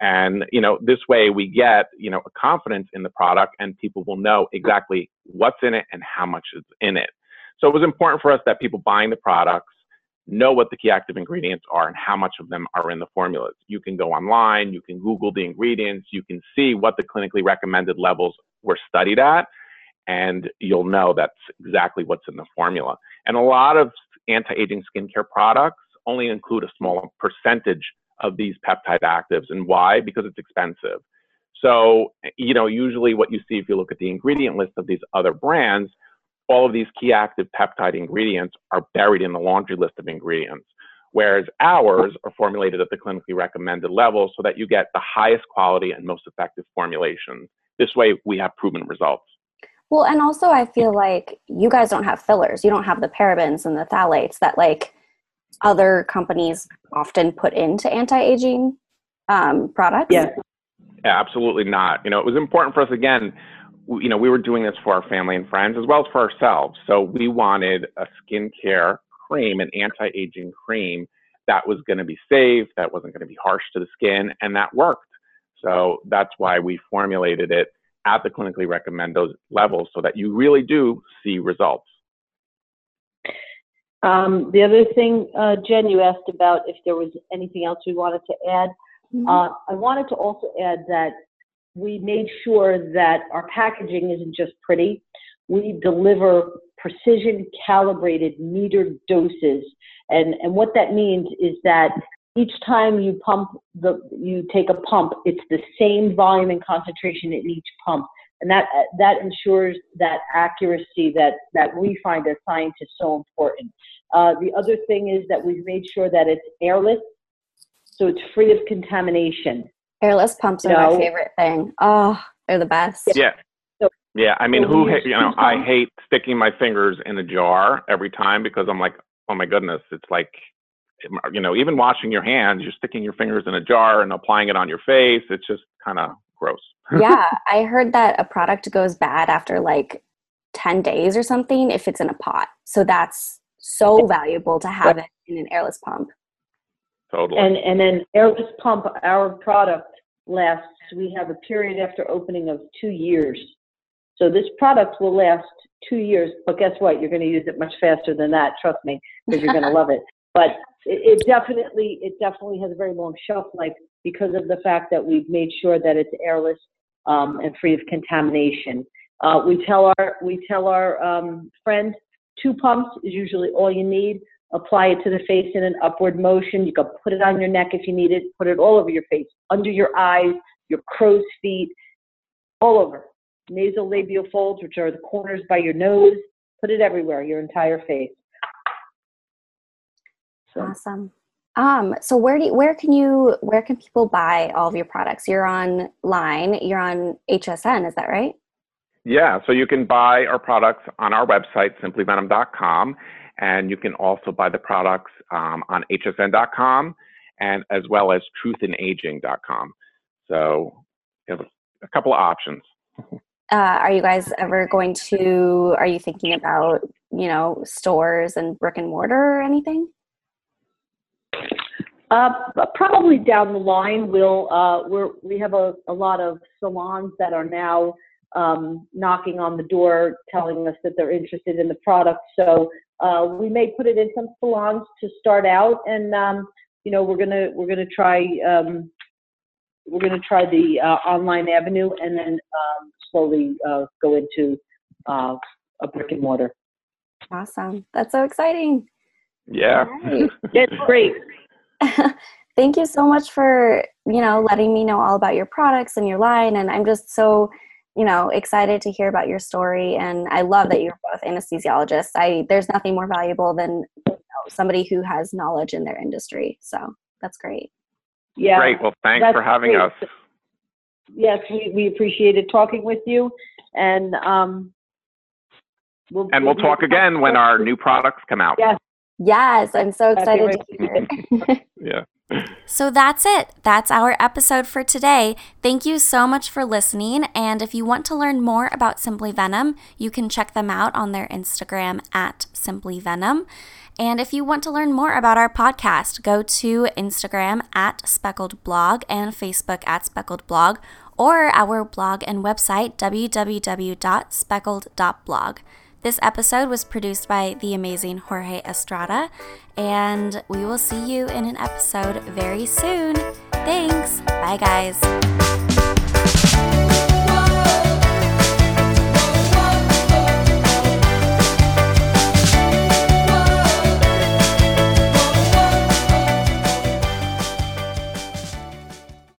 And, 0.02 0.43
you 0.52 0.60
know, 0.60 0.78
this 0.82 1.00
way 1.08 1.30
we 1.30 1.47
get, 1.47 1.86
you 1.97 2.10
know, 2.10 2.22
a 2.26 2.30
confidence 2.38 2.89
in 2.91 3.04
the 3.04 3.12
product 3.12 3.56
and 3.60 3.78
people 3.78 4.04
will 4.06 4.18
know 4.18 4.47
exactly 4.52 5.10
what's 5.24 5.60
in 5.62 5.74
it 5.74 5.86
and 5.93 6.04
how 6.04 6.26
much 6.26 6.47
is 6.54 6.64
in 6.82 6.97
it. 6.97 7.10
So 7.60 7.68
it 7.68 7.74
was 7.74 7.84
important 7.84 8.22
for 8.22 8.32
us 8.32 8.41
that 8.45 8.60
people 8.60 8.80
buying 8.80 9.10
the 9.10 9.18
products 9.18 9.74
know 10.28 10.53
what 10.53 10.70
the 10.70 10.78
key 10.78 10.91
active 10.91 11.18
ingredients 11.18 11.66
are 11.72 11.88
and 11.88 11.95
how 11.95 12.16
much 12.16 12.36
of 12.39 12.49
them 12.49 12.68
are 12.76 12.91
in 12.91 12.99
the 12.99 13.07
formulas. 13.14 13.55
You 13.68 13.80
can 13.80 13.97
go 13.97 14.14
online, 14.14 14.74
you 14.74 14.82
can 14.82 14.99
Google 14.99 15.32
the 15.32 15.43
ingredients, 15.43 16.07
you 16.12 16.24
can 16.24 16.41
see 16.55 16.76
what 16.76 16.95
the 16.97 17.03
clinically 17.03 17.43
recommended 17.43 17.97
levels 17.97 18.36
were 18.62 18.78
studied 18.88 19.20
at, 19.20 19.47
and 20.07 20.49
you'll 20.60 20.84
know 20.84 21.14
that's 21.14 21.34
exactly 21.60 22.03
what's 22.03 22.28
in 22.28 22.36
the 22.36 22.45
formula. 22.55 22.95
And 23.26 23.36
a 23.36 23.41
lot 23.41 23.76
of 23.76 23.91
anti-aging 24.28 24.84
skincare 24.95 25.28
products 25.32 25.82
only 26.05 26.28
include 26.28 26.64
a 26.64 26.72
small 26.78 27.14
percentage 27.20 27.84
of 28.22 28.38
these 28.38 28.55
peptide 28.68 29.01
actives. 29.01 29.45
And 29.49 29.66
why? 29.66 30.01
Because 30.01 30.26
it's 30.26 30.38
expensive. 30.38 30.99
So, 31.62 32.14
you 32.38 32.53
know, 32.53 32.68
usually 32.68 33.14
what 33.14 33.32
you 33.32 33.39
see 33.49 33.57
if 33.57 33.68
you 33.68 33.76
look 33.76 33.91
at 33.91 33.97
the 33.97 34.10
ingredient 34.10 34.57
list 34.57 34.74
of 34.78 34.88
these 34.88 34.99
other 35.14 35.34
brands, 35.34 35.91
all 36.50 36.66
of 36.66 36.74
these 36.74 36.88
key 37.00 37.14
active 37.14 37.47
peptide 37.58 37.95
ingredients 37.95 38.56
are 38.72 38.86
buried 38.93 39.22
in 39.22 39.32
the 39.32 39.39
laundry 39.39 39.76
list 39.76 39.93
of 40.00 40.08
ingredients. 40.08 40.66
Whereas 41.12 41.45
ours 41.60 42.14
are 42.24 42.32
formulated 42.38 42.82
at 42.82 42.89
the 42.91 42.97
clinically 42.97 43.34
recommended 43.34 43.89
level 43.89 44.32
so 44.36 44.43
that 44.43 44.58
you 44.58 44.68
get 44.68 44.88
the 44.93 45.02
highest 45.02 45.43
quality 45.50 45.91
and 45.91 46.06
most 46.06 46.24
effective 46.28 46.66
formulations. 46.76 47.50
This 47.80 47.95
way, 47.95 48.20
we 48.26 48.38
have 48.38 48.56
proven 48.58 48.86
results. 48.86 49.24
Well, 49.89 50.06
and 50.06 50.22
also, 50.22 50.47
I 50.47 50.66
feel 50.66 50.93
like 50.93 51.39
you 51.47 51.70
guys 51.70 51.89
don't 51.89 52.04
have 52.04 52.22
fillers. 52.22 52.64
You 52.64 52.70
don't 52.70 52.84
have 52.84 53.02
the 53.02 53.08
parabens 53.08 53.66
and 53.66 53.76
the 53.76 53.86
phthalates 53.86 54.38
that, 54.39 54.56
like, 54.56 54.93
other 55.64 56.06
companies 56.08 56.68
often 56.93 57.32
put 57.32 57.54
into 57.54 57.91
anti-aging 57.91 58.78
um, 59.30 59.72
products? 59.74 60.10
Yeah. 60.12 60.30
yeah, 61.04 61.20
absolutely 61.20 61.64
not. 61.64 62.02
You 62.04 62.12
know, 62.12 62.20
it 62.20 62.26
was 62.26 62.36
important 62.36 62.76
for 62.76 62.82
us 62.82 62.91
again. 62.91 63.34
You 63.90 64.08
know, 64.08 64.18
we 64.18 64.30
were 64.30 64.38
doing 64.38 64.64
this 64.64 64.76
for 64.84 64.94
our 64.94 65.08
family 65.10 65.36
and 65.36 65.50
friends 65.50 65.76
as 65.78 65.88
well 65.88 66.06
as 66.06 66.12
for 66.12 66.22
ourselves. 66.22 66.78
So 66.86 67.02
we 67.02 67.28
wanted 67.28 67.88
a 67.98 68.06
skincare 68.22 68.98
cream, 69.28 69.60
an 69.60 69.70
anti-aging 69.74 70.52
cream 70.52 71.08
that 71.48 71.68
was 71.68 71.80
going 71.88 71.98
to 71.98 72.04
be 72.04 72.18
safe, 72.32 72.68
that 72.78 72.94
wasn't 72.94 73.14
going 73.14 73.22
to 73.22 73.26
be 73.26 73.38
harsh 73.44 73.64
to 73.74 73.80
the 73.80 73.88
skin, 73.94 74.32
and 74.42 74.56
that 74.56 74.74
worked. 74.76 75.06
So 75.64 75.98
that's 76.06 76.30
why 76.38 76.60
we 76.60 76.80
formulated 76.92 77.52
it 77.52 77.70
at 78.06 78.22
the 78.24 78.30
clinically 78.30 78.68
recommended 78.68 79.32
levels 79.50 79.90
so 79.94 80.02
that 80.02 80.16
you 80.16 80.36
really 80.36 80.62
do 80.62 81.02
see 81.24 81.40
results. 81.40 81.88
Um, 84.04 84.52
the 84.54 84.64
other 84.64 84.86
thing, 84.96 85.30
uh, 85.38 85.58
Jen, 85.68 85.90
you 85.90 86.02
asked 86.02 86.30
about 86.30 86.62
if 86.68 86.78
there 86.86 86.96
was 86.96 87.12
anything 87.34 87.66
else 87.66 87.80
we 87.86 87.94
wanted 87.94 88.22
to 88.28 88.36
add. 88.50 88.70
Mm-hmm. 89.14 89.28
Uh, 89.28 89.50
I 89.68 89.74
wanted 89.74 90.08
to 90.10 90.16
also 90.16 90.54
add 90.64 90.86
that 90.88 91.12
we 91.76 92.00
made 92.00 92.28
sure 92.44 92.92
that 92.94 93.22
our 93.32 93.48
packaging 93.54 94.12
isn't 94.12 94.36
just 94.36 94.54
pretty. 94.62 95.02
We 95.48 95.80
deliver 95.82 96.60
precision 96.78 97.46
calibrated 97.66 98.40
metered 98.40 99.00
doses. 99.08 99.64
And, 100.10 100.36
and 100.42 100.54
what 100.54 100.70
that 100.76 100.94
means 100.94 101.28
is 101.40 101.56
that 101.64 101.92
each 102.36 102.52
time 102.66 103.00
you 103.00 103.20
pump 103.26 103.50
the, 103.76 104.00
you 104.12 104.48
take 104.54 104.70
a 104.70 104.76
pump, 104.76 105.14
it's 105.26 105.44
the 105.50 105.60
same 105.80 106.16
volume 106.16 106.52
and 106.52 106.64
concentration 106.64 107.34
in 107.34 107.50
each 107.50 107.66
pump 107.86 108.06
and 108.42 108.50
that 108.50 108.66
that 108.98 109.22
ensures 109.22 109.78
that 109.96 110.20
accuracy 110.34 111.12
that 111.16 111.34
that 111.54 111.76
we 111.76 112.00
find 112.02 112.28
as 112.28 112.36
scientists 112.48 112.96
so 113.00 113.16
important. 113.16 113.72
Uh, 114.14 114.34
the 114.40 114.52
other 114.58 114.78
thing 114.88 115.10
is 115.10 115.28
that 115.30 115.44
we've 115.44 115.66
made 115.66 115.86
sure 115.88 116.10
that 116.10 116.28
it's 116.28 116.42
airless, 116.62 117.00
so 117.86 118.08
it's 118.08 118.22
free 118.34 118.52
of 118.52 118.60
contamination. 118.68 119.70
Airless 120.02 120.36
pumps 120.36 120.66
are 120.66 120.74
my 120.74 120.97
favorite 120.97 121.32
thing. 121.38 121.74
Oh, 121.82 122.22
they're 122.47 122.60
the 122.60 122.66
best. 122.66 123.10
Yeah. 123.16 123.32
Yeah, 124.16 124.36
I 124.39 124.47
mean, 124.47 124.64
who 124.64 124.89
you 124.89 125.12
know? 125.12 125.34
I 125.38 125.64
hate 125.64 125.89
sticking 126.06 126.36
my 126.36 126.50
fingers 126.58 126.97
in 127.06 127.20
a 127.20 127.24
jar 127.24 127.84
every 127.88 128.10
time 128.10 128.41
because 128.41 128.68
I'm 128.68 128.80
like, 128.80 128.95
oh 129.30 129.36
my 129.36 129.45
goodness, 129.45 129.82
it's 129.91 130.10
like 130.10 130.32
you 131.32 131.39
know, 131.39 131.56
even 131.56 131.78
washing 131.78 132.12
your 132.12 132.24
hands, 132.24 132.62
you're 132.62 132.74
sticking 132.74 133.04
your 133.04 133.14
fingers 133.14 133.43
in 133.47 133.54
a 133.54 133.64
jar 133.64 134.02
and 134.02 134.12
applying 134.12 134.50
it 134.50 134.56
on 134.56 134.68
your 134.68 134.80
face. 134.80 135.24
It's 135.30 135.45
just 135.47 135.64
kind 135.84 136.00
of 136.00 136.12
gross. 136.38 136.60
yeah, 137.00 137.30
I 137.47 137.64
heard 137.64 137.93
that 137.93 138.20
a 138.20 138.24
product 138.24 138.70
goes 138.72 138.95
bad 138.95 139.30
after 139.30 139.60
like 139.60 140.04
10 140.54 140.82
days 140.82 141.16
or 141.16 141.24
something 141.24 141.72
if 141.72 141.88
it's 141.88 142.02
in 142.02 142.10
a 142.10 142.14
pot. 142.16 142.47
So 142.66 142.84
that's 142.84 143.39
so 143.58 144.06
valuable 144.08 144.60
to 144.60 144.70
have 144.70 144.97
it 144.97 145.06
in 145.28 145.38
an 145.38 145.47
airless 145.52 145.78
pump. 145.78 146.10
Totally. 147.12 147.39
And 147.39 147.57
and 147.57 147.80
then 147.80 148.05
airless 148.16 148.51
pump, 148.62 148.86
our 149.03 149.30
product 149.30 149.89
lasts. 150.28 150.68
We 150.95 151.14
have 151.18 151.30
a 151.30 151.36
period 151.36 151.80
after 151.80 152.10
opening 152.10 152.49
of 152.49 152.62
two 152.80 152.89
years. 152.89 153.39
So 154.18 154.30
this 154.30 154.45
product 154.57 154.97
will 154.99 155.16
last 155.16 155.47
two 155.88 155.97
years. 155.97 156.32
But 156.45 156.60
guess 156.60 156.72
what? 156.80 156.99
You're 156.99 157.10
going 157.10 157.22
to 157.22 157.28
use 157.28 157.45
it 157.47 157.57
much 157.57 157.74
faster 157.80 158.14
than 158.14 158.32
that. 158.32 158.53
Trust 158.62 158.80
me, 158.84 158.99
because 159.28 159.41
you're 159.41 159.53
going 159.53 159.64
to 159.64 159.70
love 159.70 159.89
it. 159.89 160.01
But 160.36 160.51
it, 160.86 161.20
it 161.20 161.26
definitely 161.26 161.97
it 162.03 162.14
definitely 162.20 162.60
has 162.60 162.72
a 162.72 162.76
very 162.76 162.93
long 162.93 163.16
shelf 163.26 163.47
life 163.55 163.74
because 164.03 164.36
of 164.36 164.47
the 164.47 164.57
fact 164.64 164.91
that 164.91 165.03
we've 165.03 165.28
made 165.28 165.49
sure 165.60 165.80
that 165.80 165.97
it's 165.97 166.12
airless 166.24 166.57
um, 167.07 167.39
and 167.39 167.55
free 167.60 167.74
of 167.74 167.80
contamination. 167.89 168.86
Uh, 169.22 169.41
we 169.45 169.66
tell 169.66 169.91
our 169.97 170.18
we 170.22 170.45
tell 170.47 170.68
our 170.68 171.01
um, 171.03 171.49
friends 171.64 171.95
two 172.41 172.53
pumps 172.53 172.91
is 173.03 173.14
usually 173.14 173.49
all 173.49 173.72
you 173.72 173.84
need. 173.84 174.22
Apply 174.52 174.88
it 174.88 175.04
to 175.04 175.10
the 175.10 175.20
face 175.28 175.52
in 175.54 175.64
an 175.64 175.76
upward 175.84 176.20
motion. 176.20 176.66
You 176.66 176.74
can 176.74 176.86
put 177.04 177.14
it 177.14 177.22
on 177.22 177.39
your 177.39 177.50
neck 177.50 177.70
if 177.74 177.86
you 177.88 177.93
need 177.93 178.12
it. 178.12 178.24
Put 178.38 178.47
it 178.47 178.58
all 178.58 178.78
over 178.78 178.89
your 178.89 179.04
face, 179.10 179.28
under 179.50 179.70
your 179.70 179.95
eyes, 179.97 180.34
your 180.70 180.82
crow's 180.88 181.24
feet, 181.41 181.70
all 182.62 182.80
over. 182.80 183.06
Nasal 183.50 183.88
labial 183.88 184.26
folds, 184.32 184.62
which 184.62 184.78
are 184.78 184.91
the 184.91 184.97
corners 185.00 185.41
by 185.50 185.58
your 185.58 185.74
nose. 185.74 186.18
Put 186.62 186.72
it 186.72 186.82
everywhere, 186.82 187.24
your 187.24 187.39
entire 187.39 187.82
face. 187.86 188.12
So. 190.54 190.62
Awesome. 190.62 191.12
Um, 191.56 191.95
so 192.02 192.16
where 192.16 192.38
do 192.38 192.45
you, 192.45 192.54
where 192.54 192.74
can 192.74 192.91
you 192.91 193.36
where 193.41 193.62
can 193.62 193.76
people 193.76 194.08
buy 194.08 194.50
all 194.56 194.70
of 194.70 194.76
your 194.76 194.86
products? 194.86 195.28
You're 195.28 195.45
online. 195.45 196.54
You're 196.62 196.80
on 196.80 197.18
HSN. 197.30 197.88
Is 197.88 197.95
that 197.95 198.08
right? 198.08 198.34
Yeah. 199.04 199.39
So 199.45 199.52
you 199.52 199.68
can 199.68 199.86
buy 199.86 200.26
our 200.26 200.39
products 200.39 200.84
on 201.00 201.14
our 201.14 201.26
website, 201.26 201.80
simplyvenom.com, 201.82 202.95
and 203.40 203.70
you 203.70 203.78
can 203.78 203.94
also 203.96 204.32
buy 204.32 204.50
the 204.50 204.58
products 204.58 205.12
um, 205.32 205.64
on 205.70 205.84
hsn.com 205.92 206.96
and 207.40 207.64
as 207.72 207.84
well 207.90 208.12
as 208.12 208.22
truthinaging.com. 208.44 209.74
So 210.28 210.74
you 211.28 211.36
have 211.36 211.42
a, 211.42 211.86
a 211.86 211.88
couple 211.90 212.14
of 212.14 212.20
options. 212.20 212.62
Uh, 213.52 213.56
are 213.56 213.92
you 213.92 214.02
guys 214.02 214.32
ever 214.38 214.68
going 214.68 214.94
to? 214.94 215.76
Are 215.78 215.88
you 215.88 216.00
thinking 216.00 216.34
about 216.34 216.82
you 217.12 217.28
know 217.28 217.62
stores 217.66 218.38
and 218.38 218.58
brick 218.60 218.78
and 218.78 218.88
mortar 218.88 219.16
or 219.16 219.42
anything? 219.42 219.88
Uh, 222.12 222.32
probably 222.76 223.18
down 223.20 223.54
the 223.54 223.60
line, 223.60 224.08
we'll 224.12 224.52
uh, 224.52 224.88
we're, 224.88 225.10
we 225.24 225.40
have 225.40 225.54
a, 225.54 225.74
a 225.88 225.94
lot 225.94 226.20
of 226.20 226.40
salons 226.60 227.14
that 227.20 227.34
are 227.34 227.46
now 227.46 227.94
um, 228.36 228.88
knocking 228.94 229.40
on 229.40 229.58
the 229.58 229.64
door, 229.64 230.18
telling 230.30 230.68
us 230.68 230.76
that 230.84 230.94
they're 230.98 231.12
interested 231.12 231.58
in 231.58 231.68
the 231.68 231.76
product. 231.76 232.20
So 232.36 232.70
uh, 233.02 233.26
we 233.30 233.50
may 233.50 233.74
put 233.76 233.88
it 233.88 233.97
in 233.97 234.10
some 234.16 234.28
salons 234.39 234.84
to 235.02 235.10
start 235.20 235.45
out, 235.45 235.80
and 235.86 236.14
um, 236.14 236.47
you 236.84 236.91
know 236.91 237.04
we're 237.04 237.18
gonna 237.18 237.50
we're 237.54 237.68
gonna 237.68 237.86
try 237.86 238.26
um, 238.47 238.89
we're 239.88 240.00
gonna 240.00 240.20
try 240.20 240.45
the 240.45 240.80
uh, 240.80 240.97
online 241.08 241.50
avenue, 241.50 241.89
and 242.02 242.18
then 242.18 242.34
um, 242.34 242.91
slowly 243.12 243.56
uh, 243.68 243.86
go 244.02 244.16
into 244.16 244.58
uh, 245.08 245.36
a 245.82 245.88
brick 245.88 246.12
and 246.12 246.22
mortar. 246.22 246.54
Awesome! 247.32 247.86
That's 247.93 248.12
so 248.12 248.24
exciting. 248.24 248.88
Yeah. 249.52 249.86
Right. 250.04 250.30
It's 250.54 250.74
great. 250.86 251.14
Thank 252.56 252.78
you 252.78 252.86
so 252.86 253.08
much 253.08 253.32
for, 253.32 253.86
you 254.06 254.22
know, 254.22 254.45
letting 254.50 254.74
me 254.74 254.84
know 254.84 255.00
all 255.00 255.16
about 255.16 255.36
your 255.36 255.45
products 255.45 255.97
and 255.97 256.08
your 256.08 256.18
line. 256.18 256.58
And 256.58 256.70
I'm 256.70 256.86
just 256.86 257.10
so, 257.10 257.50
you 258.00 258.06
know, 258.06 258.30
excited 258.30 258.82
to 258.84 258.91
hear 258.91 259.10
about 259.10 259.28
your 259.28 259.39
story. 259.39 259.97
And 259.97 260.26
I 260.30 260.39
love 260.39 260.70
that 260.70 260.82
you're 260.82 260.97
both 261.12 261.20
anesthesiologists. 261.22 262.12
I 262.16 262.45
there's 262.47 262.70
nothing 262.70 262.95
more 262.95 263.08
valuable 263.08 263.54
than 263.54 263.84
you 264.08 264.14
know, 264.14 264.16
somebody 264.47 264.88
who 264.89 265.02
has 265.02 265.34
knowledge 265.34 265.74
in 265.74 265.84
their 265.84 265.97
industry. 266.02 266.58
So 266.62 266.95
that's 267.22 267.38
great. 267.38 267.72
Yeah. 268.38 268.58
Great. 268.58 268.82
Well, 268.82 268.93
thanks 269.04 269.28
for 269.34 269.41
having 269.41 269.72
great. 269.72 269.82
us. 269.82 269.91
Yes, 271.14 271.39
we, 271.50 271.74
we 271.76 271.88
appreciated 271.88 272.47
talking 272.50 272.86
with 272.86 273.00
you 273.06 273.32
and, 273.76 274.16
um, 274.16 274.72
we'll. 276.10 276.30
And 276.32 276.45
we'll 276.45 276.56
talk 276.56 276.84
again 276.84 277.20
when 277.20 277.36
our 277.36 277.60
new 277.60 277.76
products 277.76 278.24
come 278.30 278.39
out. 278.39 278.56
Yes. 278.60 278.78
Yes, 279.20 279.76
I'm 279.76 279.92
so 279.92 280.12
excited 280.12 280.52
to 280.52 280.66
hear. 280.78 281.08
Yeah. 281.82 282.04
So 282.66 282.92
that's 282.92 283.26
it. 283.26 283.52
That's 283.64 283.90
our 283.90 284.18
episode 284.20 284.68
for 284.68 284.84
today. 284.84 285.38
Thank 285.64 285.86
you 285.86 285.98
so 285.98 286.28
much 286.28 286.50
for 286.50 286.66
listening. 286.66 287.24
And 287.34 287.62
if 287.62 287.74
you 287.74 287.86
want 287.86 288.06
to 288.08 288.16
learn 288.16 288.42
more 288.42 288.68
about 288.72 289.00
Simply 289.00 289.32
Venom, 289.32 289.78
you 289.98 290.12
can 290.12 290.28
check 290.28 290.54
them 290.54 290.70
out 290.70 290.94
on 290.94 291.14
their 291.14 291.28
Instagram 291.30 292.02
at 292.14 292.48
Simply 292.54 293.00
Venom. 293.00 293.48
And 293.98 294.20
if 294.20 294.34
you 294.34 294.44
want 294.44 294.62
to 294.64 294.72
learn 294.72 294.92
more 294.94 295.18
about 295.18 295.38
our 295.38 295.50
podcast, 295.50 296.22
go 296.22 296.44
to 296.44 296.88
Instagram 296.98 297.62
at 297.74 298.06
Speckled 298.08 298.62
Blog 298.64 299.04
and 299.10 299.34
Facebook 299.34 299.82
at 299.88 300.06
Speckled 300.06 300.46
Blog 300.46 300.78
or 301.18 301.48
our 301.48 301.84
blog 301.84 302.24
and 302.28 302.44
website 302.44 302.98
www.speckled.blog. 302.98 305.60
This 306.02 306.18
episode 306.22 306.70
was 306.70 306.86
produced 306.86 307.28
by 307.28 307.58
the 307.60 307.74
amazing 307.74 308.20
Jorge 308.20 308.62
Estrada, 308.64 309.30
and 309.76 310.41
we 310.47 310.64
will 310.64 310.78
see 310.78 311.14
you 311.14 311.28
in 311.28 311.43
an 311.43 311.58
episode 311.58 312.24
very 312.24 312.66
soon. 312.66 313.16
Thanks. 313.52 314.22
Bye, 314.22 314.56
guys. 314.58 315.99